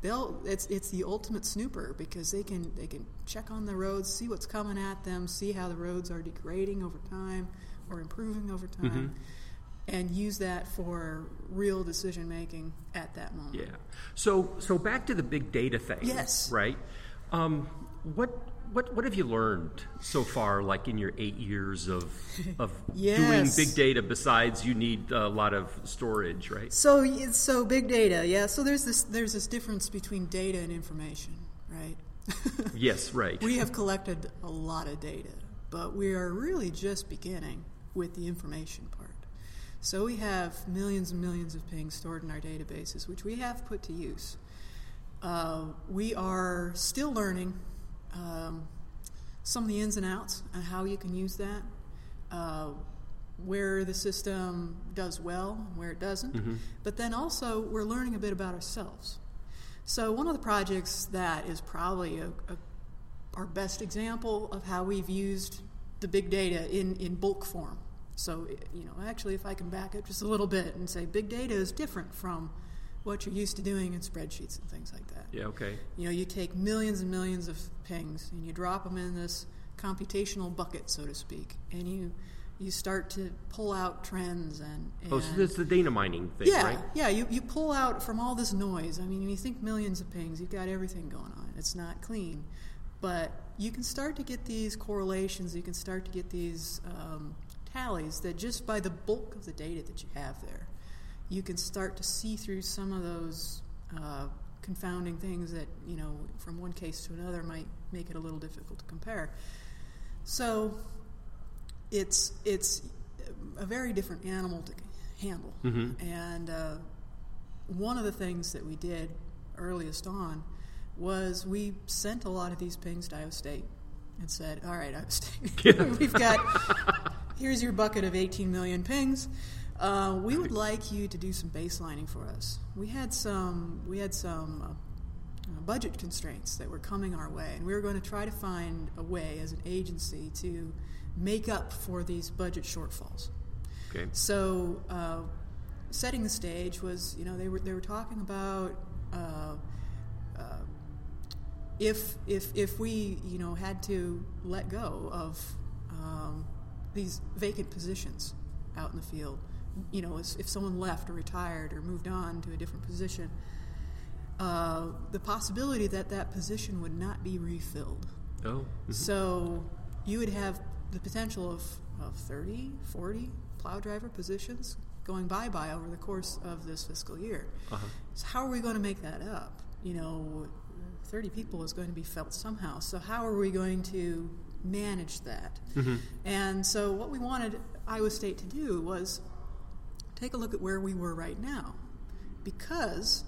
they'll 0.02 0.40
it's 0.46 0.66
it's 0.68 0.90
the 0.90 1.04
ultimate 1.06 1.46
snooper 1.46 1.96
because 1.98 2.32
they 2.32 2.44
can 2.44 2.72
they 2.76 2.88
can 2.88 3.06
check 3.26 3.50
on 3.52 3.66
the 3.66 3.76
roads, 3.76 4.14
see 4.14 4.28
what's 4.28 4.46
coming 4.46 4.78
at 4.78 5.04
them, 5.04 5.28
see 5.28 5.52
how 5.54 5.68
the 5.70 5.76
roads 5.76 6.12
are 6.12 6.22
degrading 6.22 6.84
over 6.84 7.00
time 7.10 7.48
or 7.90 8.02
improving 8.02 8.52
over 8.52 8.68
time, 8.68 8.92
Mm-hmm. 8.92 9.08
and 9.96 10.12
use 10.12 10.38
that 10.40 10.68
for 10.68 11.26
real 11.50 11.84
decision 11.84 12.28
making 12.30 12.74
at 12.96 13.14
that 13.16 13.36
moment. 13.36 13.56
Yeah. 13.56 13.66
So 14.16 14.56
so 14.60 14.78
back 14.78 15.06
to 15.08 15.16
the 15.16 15.24
big 15.24 15.52
data 15.52 15.80
thing. 15.80 16.00
Yes. 16.02 16.52
Right. 16.52 16.78
Um, 17.32 17.68
what 18.16 18.30
what 18.72 18.94
what 18.96 19.06
have 19.06 19.16
you 19.16 19.24
learned 19.26 19.84
so 20.00 20.24
far, 20.24 20.62
like 20.64 20.88
in 20.88 20.98
your 20.98 21.12
eight 21.18 21.36
years 21.38 21.88
of 21.88 22.12
of 22.60 22.72
Yes. 22.94 23.18
doing 23.56 23.66
big 23.66 23.76
data? 23.76 24.02
Besides, 24.02 24.66
you 24.66 24.74
need 24.74 25.12
a 25.12 25.28
lot 25.28 25.54
of 25.54 25.70
storage, 25.84 26.50
right? 26.50 26.72
So 26.72 27.04
so 27.32 27.66
big 27.66 27.88
data, 27.88 28.26
yeah. 28.26 28.46
So 28.48 28.64
there's 28.64 28.86
this 28.86 29.04
there's 29.04 29.34
this 29.34 29.48
difference 29.48 29.90
between 29.90 30.28
data 30.28 30.60
and 30.60 30.72
information, 30.72 31.34
right? 31.70 31.98
Yes. 32.76 33.14
Right. 33.14 33.42
We 33.44 33.58
have 33.58 33.72
collected 33.72 34.32
a 34.44 34.50
lot 34.50 34.88
of 34.88 35.00
data, 35.00 35.30
but 35.70 35.96
we 35.96 36.14
are 36.14 36.32
really 36.32 36.72
just 36.72 37.10
beginning 37.10 37.64
with 37.94 38.16
the 38.16 38.28
information 38.28 38.88
part. 38.98 39.10
So 39.82 40.06
we 40.06 40.16
have 40.18 40.68
millions 40.68 41.12
and 41.12 41.22
millions 41.22 41.56
of 41.56 41.70
pings 41.70 41.94
stored 41.94 42.24
in 42.24 42.32
our 42.32 42.40
databases, 42.40 43.08
which 43.08 43.26
we 43.26 43.36
have 43.36 43.66
put 43.66 43.84
to 43.84 43.94
use. 43.94 44.38
Uh, 45.22 45.66
we 45.90 46.16
are 46.16 46.72
still 46.74 47.14
learning 47.14 47.54
um, 48.16 48.68
some 49.44 49.64
of 49.64 49.70
the 49.70 49.80
ins 49.82 49.98
and 49.98 50.06
outs 50.06 50.44
and 50.54 50.64
how 50.64 50.84
you 50.86 50.98
can 50.98 51.14
use 51.16 51.36
that, 51.38 51.62
uh, 52.32 52.70
where 53.46 53.84
the 53.84 53.94
system 53.94 54.78
does 54.94 55.20
well, 55.20 55.68
where 55.76 55.92
it 55.92 56.00
doesn't. 56.00 56.34
But 56.84 56.98
then 56.98 57.14
also, 57.14 57.62
we're 57.62 57.84
learning 57.84 58.16
a 58.16 58.20
bit 58.20 58.32
about 58.32 58.54
ourselves. 58.54 59.18
So, 59.86 60.12
one 60.12 60.28
of 60.28 60.34
the 60.34 60.40
projects 60.40 61.06
that 61.06 61.48
is 61.48 61.60
probably 61.60 62.20
a, 62.20 62.28
a, 62.28 62.58
our 63.34 63.46
best 63.46 63.82
example 63.82 64.50
of 64.54 64.64
how 64.66 64.84
we've 64.84 65.10
used 65.10 65.62
the 66.00 66.08
big 66.08 66.30
data 66.30 66.70
in, 66.70 66.96
in 66.98 67.16
bulk 67.16 67.44
form. 67.46 67.78
So, 68.16 68.48
you 68.74 68.84
know, 68.86 68.94
actually, 69.06 69.34
if 69.34 69.46
I 69.46 69.54
can 69.54 69.70
back 69.70 69.96
up 69.96 70.06
just 70.06 70.22
a 70.22 70.28
little 70.28 70.48
bit 70.48 70.76
and 70.76 70.90
say 70.90 71.06
big 71.06 71.30
data 71.30 71.54
is 71.54 71.72
different 71.72 72.14
from 72.14 72.52
what 73.04 73.26
you're 73.26 73.36
used 73.36 73.56
to 73.58 73.62
doing 73.62 73.94
in 73.94 74.00
spreadsheets 74.00 74.60
and 74.60 74.70
things 74.70 74.94
like 74.94 75.06
that. 75.08 75.26
Yeah. 75.32 75.46
Okay. 75.46 75.78
You 75.98 76.06
know, 76.06 76.12
you 76.12 76.26
take 76.26 76.56
millions 76.56 77.02
and 77.02 77.12
millions 77.12 77.48
of 77.48 77.60
pings 77.84 78.30
and 78.32 78.46
you 78.46 78.54
drop 78.54 78.84
them 78.86 78.98
in 78.98 79.14
this 79.16 79.46
computational 79.78 80.56
bucket, 80.56 80.90
so 80.90 81.06
to 81.06 81.14
speak, 81.14 81.56
and 81.72 81.88
you 81.88 82.12
you 82.60 82.70
start 82.72 83.10
to 83.10 83.32
pull 83.50 83.74
out 83.74 84.04
trends 84.06 84.60
and, 84.62 84.92
and 85.04 85.12
Oh, 85.12 85.20
so 85.20 85.34
that's 85.36 85.56
the 85.56 85.66
data 85.66 85.90
mining 85.92 86.30
thing, 86.38 86.48
yeah, 86.48 86.64
right? 86.64 86.78
yeah. 86.94 87.10
You, 87.10 87.28
you 87.30 87.42
pull 87.42 87.72
out 87.74 88.02
from 88.02 88.20
all 88.20 88.36
this 88.36 88.54
noise. 88.54 89.00
I 89.00 89.04
mean, 89.04 89.20
when 89.22 89.30
you 89.30 89.36
think 89.36 89.62
millions 89.62 90.00
of 90.00 90.10
pings, 90.12 90.40
you've 90.40 90.52
got 90.52 90.70
everything 90.70 91.10
going 91.10 91.34
on. 91.36 91.52
It's 91.58 91.76
not 91.76 92.02
clean, 92.02 92.46
but 93.02 93.32
you 93.58 93.72
can 93.72 93.84
start 93.84 94.16
to 94.18 94.24
get 94.24 94.46
these 94.46 94.76
correlations. 94.78 95.54
You 95.56 95.64
can 95.64 95.74
start 95.74 96.06
to 96.06 96.12
get 96.12 96.30
these 96.30 96.80
um, 96.86 97.36
tallies 97.74 98.20
that 98.22 98.38
just 98.38 98.66
by 98.66 98.80
the 98.80 98.92
bulk 98.92 99.36
of 99.36 99.46
the 99.46 99.52
data 99.52 99.82
that 99.84 100.04
you 100.04 100.10
have 100.14 100.40
there, 100.44 100.68
you 101.34 101.42
can 101.42 101.58
start 101.58 101.98
to 101.98 102.04
see 102.04 102.36
through 102.36 102.62
some 102.62 102.94
of 102.94 103.04
those 103.04 103.64
uh, 103.98 104.28
confounding 104.62 105.18
things 105.18 105.52
that 105.52 105.68
you 105.88 105.96
know 105.96 106.16
from 106.38 106.62
one 106.62 106.72
case 106.72 107.06
to 107.08 107.14
another 107.14 107.42
might 107.44 107.66
make 107.92 108.10
it 108.10 108.16
a 108.16 108.20
little 108.20 108.38
difficult 108.38 108.80
to 108.80 108.86
compare. 108.86 109.32
So 110.24 110.78
it's 111.92 112.34
it's 112.46 112.84
a 113.58 113.66
very 113.66 113.94
different 113.94 114.26
animal 114.26 114.62
to 114.62 114.74
handle. 115.26 115.54
And 116.02 116.50
uh, 116.50 116.76
one 117.68 117.98
of 117.98 118.04
the 118.04 118.12
things 118.12 118.54
that 118.54 118.66
we 118.66 118.76
did 118.76 119.10
earliest 119.58 120.06
on 120.06 120.44
was 120.98 121.48
we 121.48 121.74
sent 121.88 122.26
a 122.26 122.30
lot 122.30 122.52
of 122.52 122.60
these 122.60 122.76
pings 122.76 123.08
to 123.08 123.18
Iowa 123.18 123.32
State 123.32 123.66
and 124.20 124.30
said, 124.30 124.62
"All 124.66 124.78
right, 124.78 124.94
Iowa 124.94 125.10
State, 125.10 125.80
we've 126.00 126.14
got 126.14 126.40
here's 127.40 127.64
your 127.64 127.72
bucket 127.72 128.04
of 128.04 128.16
18 128.16 128.52
million 128.52 128.84
pings. 128.84 129.28
Uh, 129.84 130.16
we 130.16 130.38
would 130.38 130.54
like 130.54 130.94
you 130.94 131.10
to 131.10 131.18
do 131.18 131.34
some 131.34 131.50
baselining 131.50 132.08
for 132.08 132.26
us. 132.26 132.58
We 132.74 132.88
had 132.88 133.14
some 133.14 133.82
we 133.86 134.00
had 134.00 134.14
some 134.14 134.62
uh, 134.64 135.62
budget 135.66 135.98
constraints 135.98 136.56
that 136.56 136.70
were 136.70 136.80
coming 136.80 137.14
our 137.14 137.30
way, 137.30 137.52
and 137.58 137.66
we 137.66 137.74
were 137.74 137.82
going 137.82 138.00
to 138.00 138.10
try 138.10 138.24
to 138.24 138.32
find 138.32 138.90
a 138.98 139.04
way 139.04 139.40
as 139.44 139.52
an 139.52 139.62
agency 139.66 140.32
to 140.36 140.74
make 141.18 141.50
up 141.50 141.74
for 141.74 142.02
these 142.02 142.30
budget 142.30 142.64
shortfalls. 142.64 143.28
Okay. 143.90 144.06
So, 144.14 144.82
uh, 144.90 145.20
setting 145.92 146.24
the 146.24 146.30
stage 146.30 146.82
was, 146.82 147.18
you 147.20 147.26
know, 147.26 147.38
they 147.38 147.50
were 147.50 147.60
they 147.60 147.74
were 147.74 147.82
talking 147.82 148.22
about 148.22 148.76
uh, 149.12 149.56
uh, 150.40 150.62
if 151.78 152.16
if 152.26 152.56
if 152.56 152.80
we, 152.80 153.18
you 153.26 153.38
know, 153.38 153.54
had 153.54 153.84
to 153.84 154.26
let 154.46 154.70
go 154.70 155.10
of 155.12 155.38
um, 155.92 156.46
these 156.94 157.20
vacant 157.36 157.70
positions 157.70 158.34
out 158.78 158.94
in 158.94 158.96
the 158.96 159.06
field, 159.06 159.40
you 159.92 160.02
know, 160.02 160.18
if 160.18 160.48
someone 160.48 160.80
left 160.80 161.10
or 161.10 161.14
retired 161.14 161.74
or 161.74 161.82
moved 161.82 162.08
on 162.08 162.42
to 162.42 162.52
a 162.52 162.58
different 162.58 162.86
position, 162.86 163.30
uh, 164.40 164.88
the 165.12 165.20
possibility 165.20 165.88
that 165.88 166.10
that 166.10 166.32
position 166.32 166.82
would 166.82 166.98
not 166.98 167.24
be 167.24 167.38
refilled. 167.38 168.08
Oh. 168.46 168.50
Mm-hmm. 168.50 168.92
So 168.92 169.64
you 170.06 170.20
would 170.20 170.30
have 170.30 170.60
the 170.92 171.00
potential 171.00 171.52
of, 171.52 171.64
of 172.02 172.16
30, 172.16 172.72
40 172.84 173.30
plow 173.58 173.80
driver 173.80 174.10
positions 174.10 174.78
going 175.06 175.28
bye 175.28 175.50
bye 175.50 175.72
over 175.72 175.90
the 175.90 175.98
course 175.98 176.40
of 176.44 176.66
this 176.66 176.86
fiscal 176.86 177.18
year. 177.18 177.48
Uh-huh. 177.72 177.86
So, 178.14 178.26
how 178.28 178.46
are 178.46 178.50
we 178.50 178.60
going 178.60 178.76
to 178.76 178.82
make 178.82 179.02
that 179.02 179.22
up? 179.22 179.60
You 179.84 179.96
know, 179.96 180.48
30 181.06 181.30
people 181.30 181.64
is 181.64 181.74
going 181.74 181.88
to 181.88 181.94
be 181.94 182.04
felt 182.04 182.34
somehow. 182.34 182.80
So, 182.80 183.00
how 183.00 183.26
are 183.26 183.38
we 183.38 183.52
going 183.52 183.84
to 183.84 184.30
manage 184.64 185.22
that? 185.22 185.60
Mm-hmm. 185.76 185.96
And 186.26 186.66
so, 186.66 186.92
what 186.92 187.10
we 187.10 187.20
wanted 187.20 187.60
Iowa 187.88 188.10
State 188.10 188.38
to 188.40 188.46
do 188.46 188.82
was 188.82 189.22
take 190.24 190.34
a 190.34 190.38
look 190.38 190.54
at 190.54 190.62
where 190.62 190.80
we 190.80 190.94
were 190.94 191.14
right 191.14 191.40
now. 191.40 191.76
Because, 192.44 193.24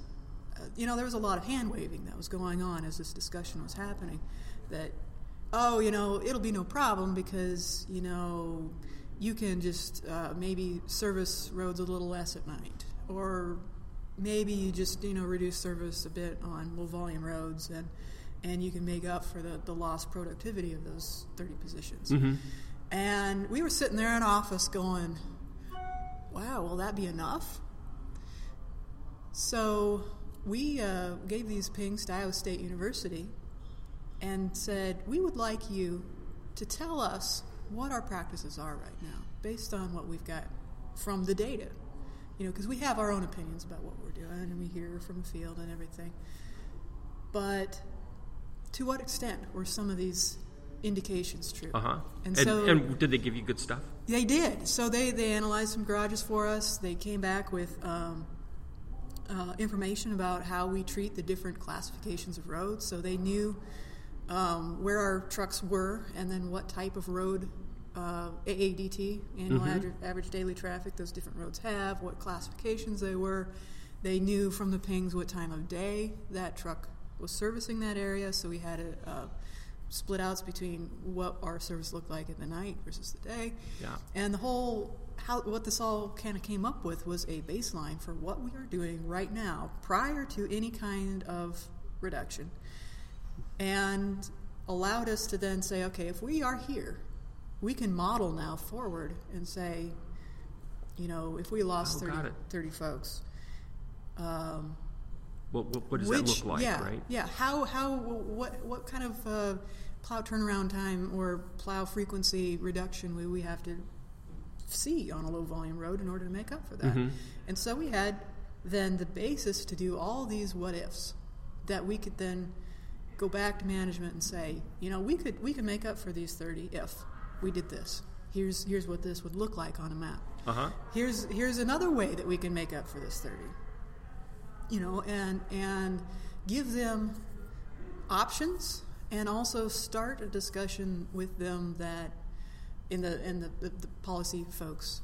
uh, 0.58 0.66
you 0.76 0.86
know, 0.86 0.96
there 0.96 1.06
was 1.06 1.14
a 1.14 1.20
lot 1.20 1.38
of 1.38 1.46
hand 1.46 1.70
waving 1.70 2.06
that 2.06 2.16
was 2.16 2.28
going 2.28 2.62
on 2.62 2.86
as 2.86 2.98
this 2.98 3.14
discussion 3.14 3.62
was 3.64 3.74
happening. 3.74 4.20
That, 4.70 4.92
oh, 5.54 5.80
you 5.80 5.92
know, 5.92 6.22
it'll 6.22 6.40
be 6.40 6.52
no 6.52 6.64
problem 6.64 7.14
because, 7.14 7.86
you 7.90 8.02
know, 8.02 8.70
you 9.20 9.34
can 9.34 9.62
just 9.62 10.06
uh, 10.08 10.34
maybe 10.38 10.82
service 10.88 11.50
roads 11.54 11.80
a 11.80 11.84
little 11.84 12.08
less 12.08 12.36
at 12.36 12.48
night. 12.48 12.86
Or 13.08 13.58
maybe 14.18 14.54
you 14.54 14.72
just, 14.72 15.04
you 15.04 15.14
know, 15.14 15.24
reduce 15.24 15.58
service 15.58 16.06
a 16.06 16.10
bit 16.10 16.38
on 16.44 16.76
low 16.78 16.86
volume 16.86 17.24
roads 17.24 17.70
and 17.70 17.88
and 18.44 18.64
you 18.64 18.70
can 18.70 18.86
make 18.86 19.06
up 19.06 19.26
for 19.26 19.42
the, 19.42 19.60
the 19.66 19.74
lost 19.74 20.12
productivity 20.12 20.74
of 20.74 20.84
those 20.84 21.26
30 21.36 21.56
positions. 21.56 22.12
Mm-hmm. 22.12 22.36
And 22.92 23.50
we 23.50 23.64
were 23.64 23.72
sitting 23.72 23.98
there 23.98 24.16
in 24.16 24.22
office 24.22 24.68
going, 24.68 25.18
wow, 26.36 26.62
will 26.62 26.76
that 26.78 26.96
be 26.96 27.06
enough? 27.06 27.60
So 29.32 30.04
we 30.46 30.82
uh, 30.82 31.14
gave 31.28 31.48
these 31.48 31.70
pings 31.70 32.06
to 32.06 32.14
Iowa 32.14 32.34
State 32.34 32.60
University 32.60 33.28
and 34.22 34.56
said, 34.56 35.02
we 35.08 35.20
would 35.20 35.38
like 35.38 35.72
you 35.72 36.04
to 36.56 36.66
tell 36.66 37.00
us 37.00 37.42
what 37.70 37.92
our 37.92 38.02
practices 38.02 38.60
are 38.60 38.76
right 38.76 39.02
now 39.02 39.24
based 39.42 39.74
on 39.74 39.94
what 39.94 40.08
we've 40.08 40.24
got 40.26 40.44
from 40.96 41.24
the 41.24 41.34
data. 41.34 41.68
You 42.38 42.46
know, 42.46 42.52
because 42.52 42.68
we 42.68 42.78
have 42.78 43.00
our 43.00 43.12
own 43.12 43.24
opinions 43.24 43.64
about 43.64 43.82
what 43.82 43.94
we're 44.04 44.12
doing 44.12 44.30
and 44.30 44.60
we 44.60 44.68
hear 44.68 45.00
from 45.00 45.22
the 45.22 45.28
field 45.28 45.58
and 45.58 45.72
everything. 45.72 46.12
But 47.32 47.82
to 48.74 48.86
what 48.86 49.00
extent 49.00 49.42
were 49.54 49.64
some 49.64 49.90
of 49.90 49.96
these 49.96 50.38
indications 50.86 51.52
true? 51.52 51.72
Uh-huh. 51.74 51.98
And, 52.24 52.38
And, 52.38 52.48
so 52.48 52.66
and 52.66 52.98
did 53.00 53.12
they 53.12 53.18
give 53.18 53.36
you 53.36 53.42
good 53.42 53.60
stuff? 53.60 53.80
they 54.08 54.24
did. 54.24 54.68
So 54.68 54.88
they, 54.90 55.12
they 55.12 55.32
analyzed 55.34 55.74
some 55.74 55.84
garages 55.84 56.22
for 56.22 56.48
us. 56.48 56.78
They 56.78 56.96
came 56.96 57.22
back 57.22 57.52
with 57.52 57.84
um, 57.84 58.28
uh, 59.30 59.54
information 59.58 60.14
about 60.14 60.44
how 60.44 60.68
we 60.68 60.84
treat 60.84 61.16
the 61.16 61.24
different 61.24 61.60
classifications 61.60 62.38
of 62.38 62.48
roads. 62.48 62.86
So 62.86 63.02
they 63.02 63.18
knew 63.18 63.56
um, 64.30 64.84
where 64.84 65.00
our 65.00 65.22
trucks 65.30 65.64
were 65.64 66.06
and 66.16 66.30
then 66.30 66.52
what 66.52 66.70
type 66.70 66.96
of 66.98 67.10
road 67.10 67.50
uh, 67.96 68.30
AADT, 68.46 69.22
annual 69.40 69.62
Mhm. 69.62 69.76
average, 69.76 69.94
average 70.04 70.30
daily 70.30 70.54
traffic, 70.54 70.98
those 70.98 71.14
different 71.14 71.38
roads 71.40 71.60
have, 71.60 72.02
what 72.02 72.20
classifications 72.20 73.00
they 73.00 73.16
were. 73.16 73.48
They 74.04 74.20
knew 74.20 74.52
from 74.52 74.72
the 74.72 74.80
pings 74.80 75.16
what 75.16 75.30
time 75.30 75.52
of 75.54 75.70
day 75.70 76.12
that 76.30 76.58
truck 76.58 76.90
was 77.20 77.32
servicing 77.32 77.80
that 77.80 77.96
area. 77.96 78.34
So 78.34 78.50
we 78.50 78.58
had 78.60 78.80
a, 78.82 79.10
uh, 79.10 79.28
split 79.90 80.20
outs 80.20 80.42
between 80.42 80.90
what 81.04 81.38
our 81.44 81.60
service 81.60 81.94
looked 81.94 82.10
like 82.10 82.28
in 82.30 82.36
the 82.40 82.46
night 82.46 82.78
versus 82.86 83.12
the 83.14 83.30
day. 83.30 83.54
Yeah. 83.82 83.90
And 84.14 84.34
the 84.34 84.38
whole 84.38 84.98
how 85.18 85.42
what 85.42 85.64
this 85.64 85.80
all 85.80 86.10
kind 86.22 86.36
of 86.36 86.44
came 86.44 86.66
up 86.66 86.84
with 86.84 87.08
was 87.08 87.24
a 87.26 87.42
baseline 87.42 88.02
for 88.02 88.14
what 88.14 88.42
we 88.42 88.52
are 88.52 88.68
doing 88.70 89.08
right 89.08 89.32
now 89.32 89.72
prior 89.82 90.26
to 90.26 90.56
any 90.56 90.70
kind 90.70 91.24
of 91.24 91.64
reduction. 92.02 92.52
And 93.60 94.30
allowed 94.68 95.10
us 95.10 95.28
to 95.28 95.38
then 95.38 95.62
say, 95.62 95.86
okay, 95.86 96.08
if 96.08 96.22
we 96.22 96.44
are 96.44 96.58
here, 96.58 97.00
we 97.62 97.74
can 97.74 97.94
model 97.94 98.32
now 98.32 98.56
forward 98.56 99.14
and 99.34 99.48
say, 99.48 99.88
you 100.98 101.08
know, 101.08 101.38
if 101.38 101.52
we 101.52 101.64
lost 101.64 102.04
Oh, 102.04 102.08
30, 102.08 102.30
30 102.50 102.70
folks, 102.70 103.22
um, 104.18 104.76
What, 105.52 105.66
what, 105.68 105.92
what 105.92 106.00
does 106.02 106.10
which, 106.10 106.20
that 106.20 106.46
look 106.46 106.46
like, 106.46 106.64
yeah, 106.64 106.82
right? 106.84 107.02
Yeah. 107.08 107.28
How 107.38 107.64
how 107.64 107.96
what 107.96 108.64
what 108.66 108.86
kind 108.88 109.04
of 109.04 109.28
uh, 109.28 109.54
plow 110.02 110.22
turnaround 110.22 110.70
time 110.70 111.12
or 111.14 111.40
plow 111.58 111.86
frequency 111.86 112.58
reduction 112.58 113.16
would 113.16 113.30
we 113.30 113.42
have 113.42 113.64
to 113.64 113.78
see 114.68 115.12
on 115.12 115.24
a 115.24 115.30
low 115.30 115.44
volume 115.44 115.78
road 115.78 116.02
in 116.02 116.10
order 116.10 116.26
to 116.26 116.32
make 116.32 116.52
up 116.52 116.68
for 116.68 116.76
that? 116.78 116.94
Mhm. 116.94 117.12
And 117.48 117.58
so 117.58 117.76
we 117.76 117.90
had 117.90 118.16
then 118.64 118.98
the 118.98 119.06
basis 119.06 119.64
to 119.66 119.76
do 119.76 119.98
all 119.98 120.26
these 120.26 120.56
what 120.56 120.74
ifs 120.76 121.14
that 121.68 121.86
we 121.86 121.98
could 121.98 122.18
then 122.18 122.52
go 123.18 123.30
back 123.30 123.60
to 123.60 123.66
management 123.66 124.14
and 124.14 124.24
say, 124.24 124.62
you 124.80 124.90
know, 124.90 125.00
we 125.00 125.16
could 125.16 125.42
we 125.42 125.54
could 125.54 125.64
make 125.64 125.86
up 125.86 125.98
for 125.98 126.12
these 126.12 126.34
thirty 126.34 126.70
if 126.74 126.94
we 127.42 127.52
did 127.52 127.70
this. 127.70 128.02
Here's 128.34 128.66
here's 128.66 128.88
what 128.88 129.02
this 129.04 129.24
would 129.24 129.36
look 129.36 129.56
like 129.56 129.80
on 129.80 129.92
a 129.92 129.96
map 129.96 130.20
Uh 130.46 130.52
huh. 130.52 130.70
here's 130.94 131.24
here's 131.32 131.58
another 131.60 131.90
way 131.90 132.14
that 132.16 132.28
we 132.28 132.36
can 132.36 132.54
make 132.54 132.74
up 132.74 132.86
for 132.86 133.00
this 133.00 133.22
30 133.22 133.36
you 134.70 134.80
know 134.80 135.02
and 135.08 135.42
and 135.52 136.02
give 136.48 136.72
them 136.74 137.16
options 138.10 138.82
and 139.12 139.28
also 139.30 139.68
start 139.68 140.22
a 140.22 140.28
discussion 140.28 141.08
with 141.14 141.38
them 141.38 141.76
that 141.80 142.12
in 142.90 143.02
the 143.02 143.24
in 143.28 143.42
the, 143.42 143.50
the, 143.62 143.70
the 143.70 143.88
policy 144.04 144.46
folks 144.52 145.02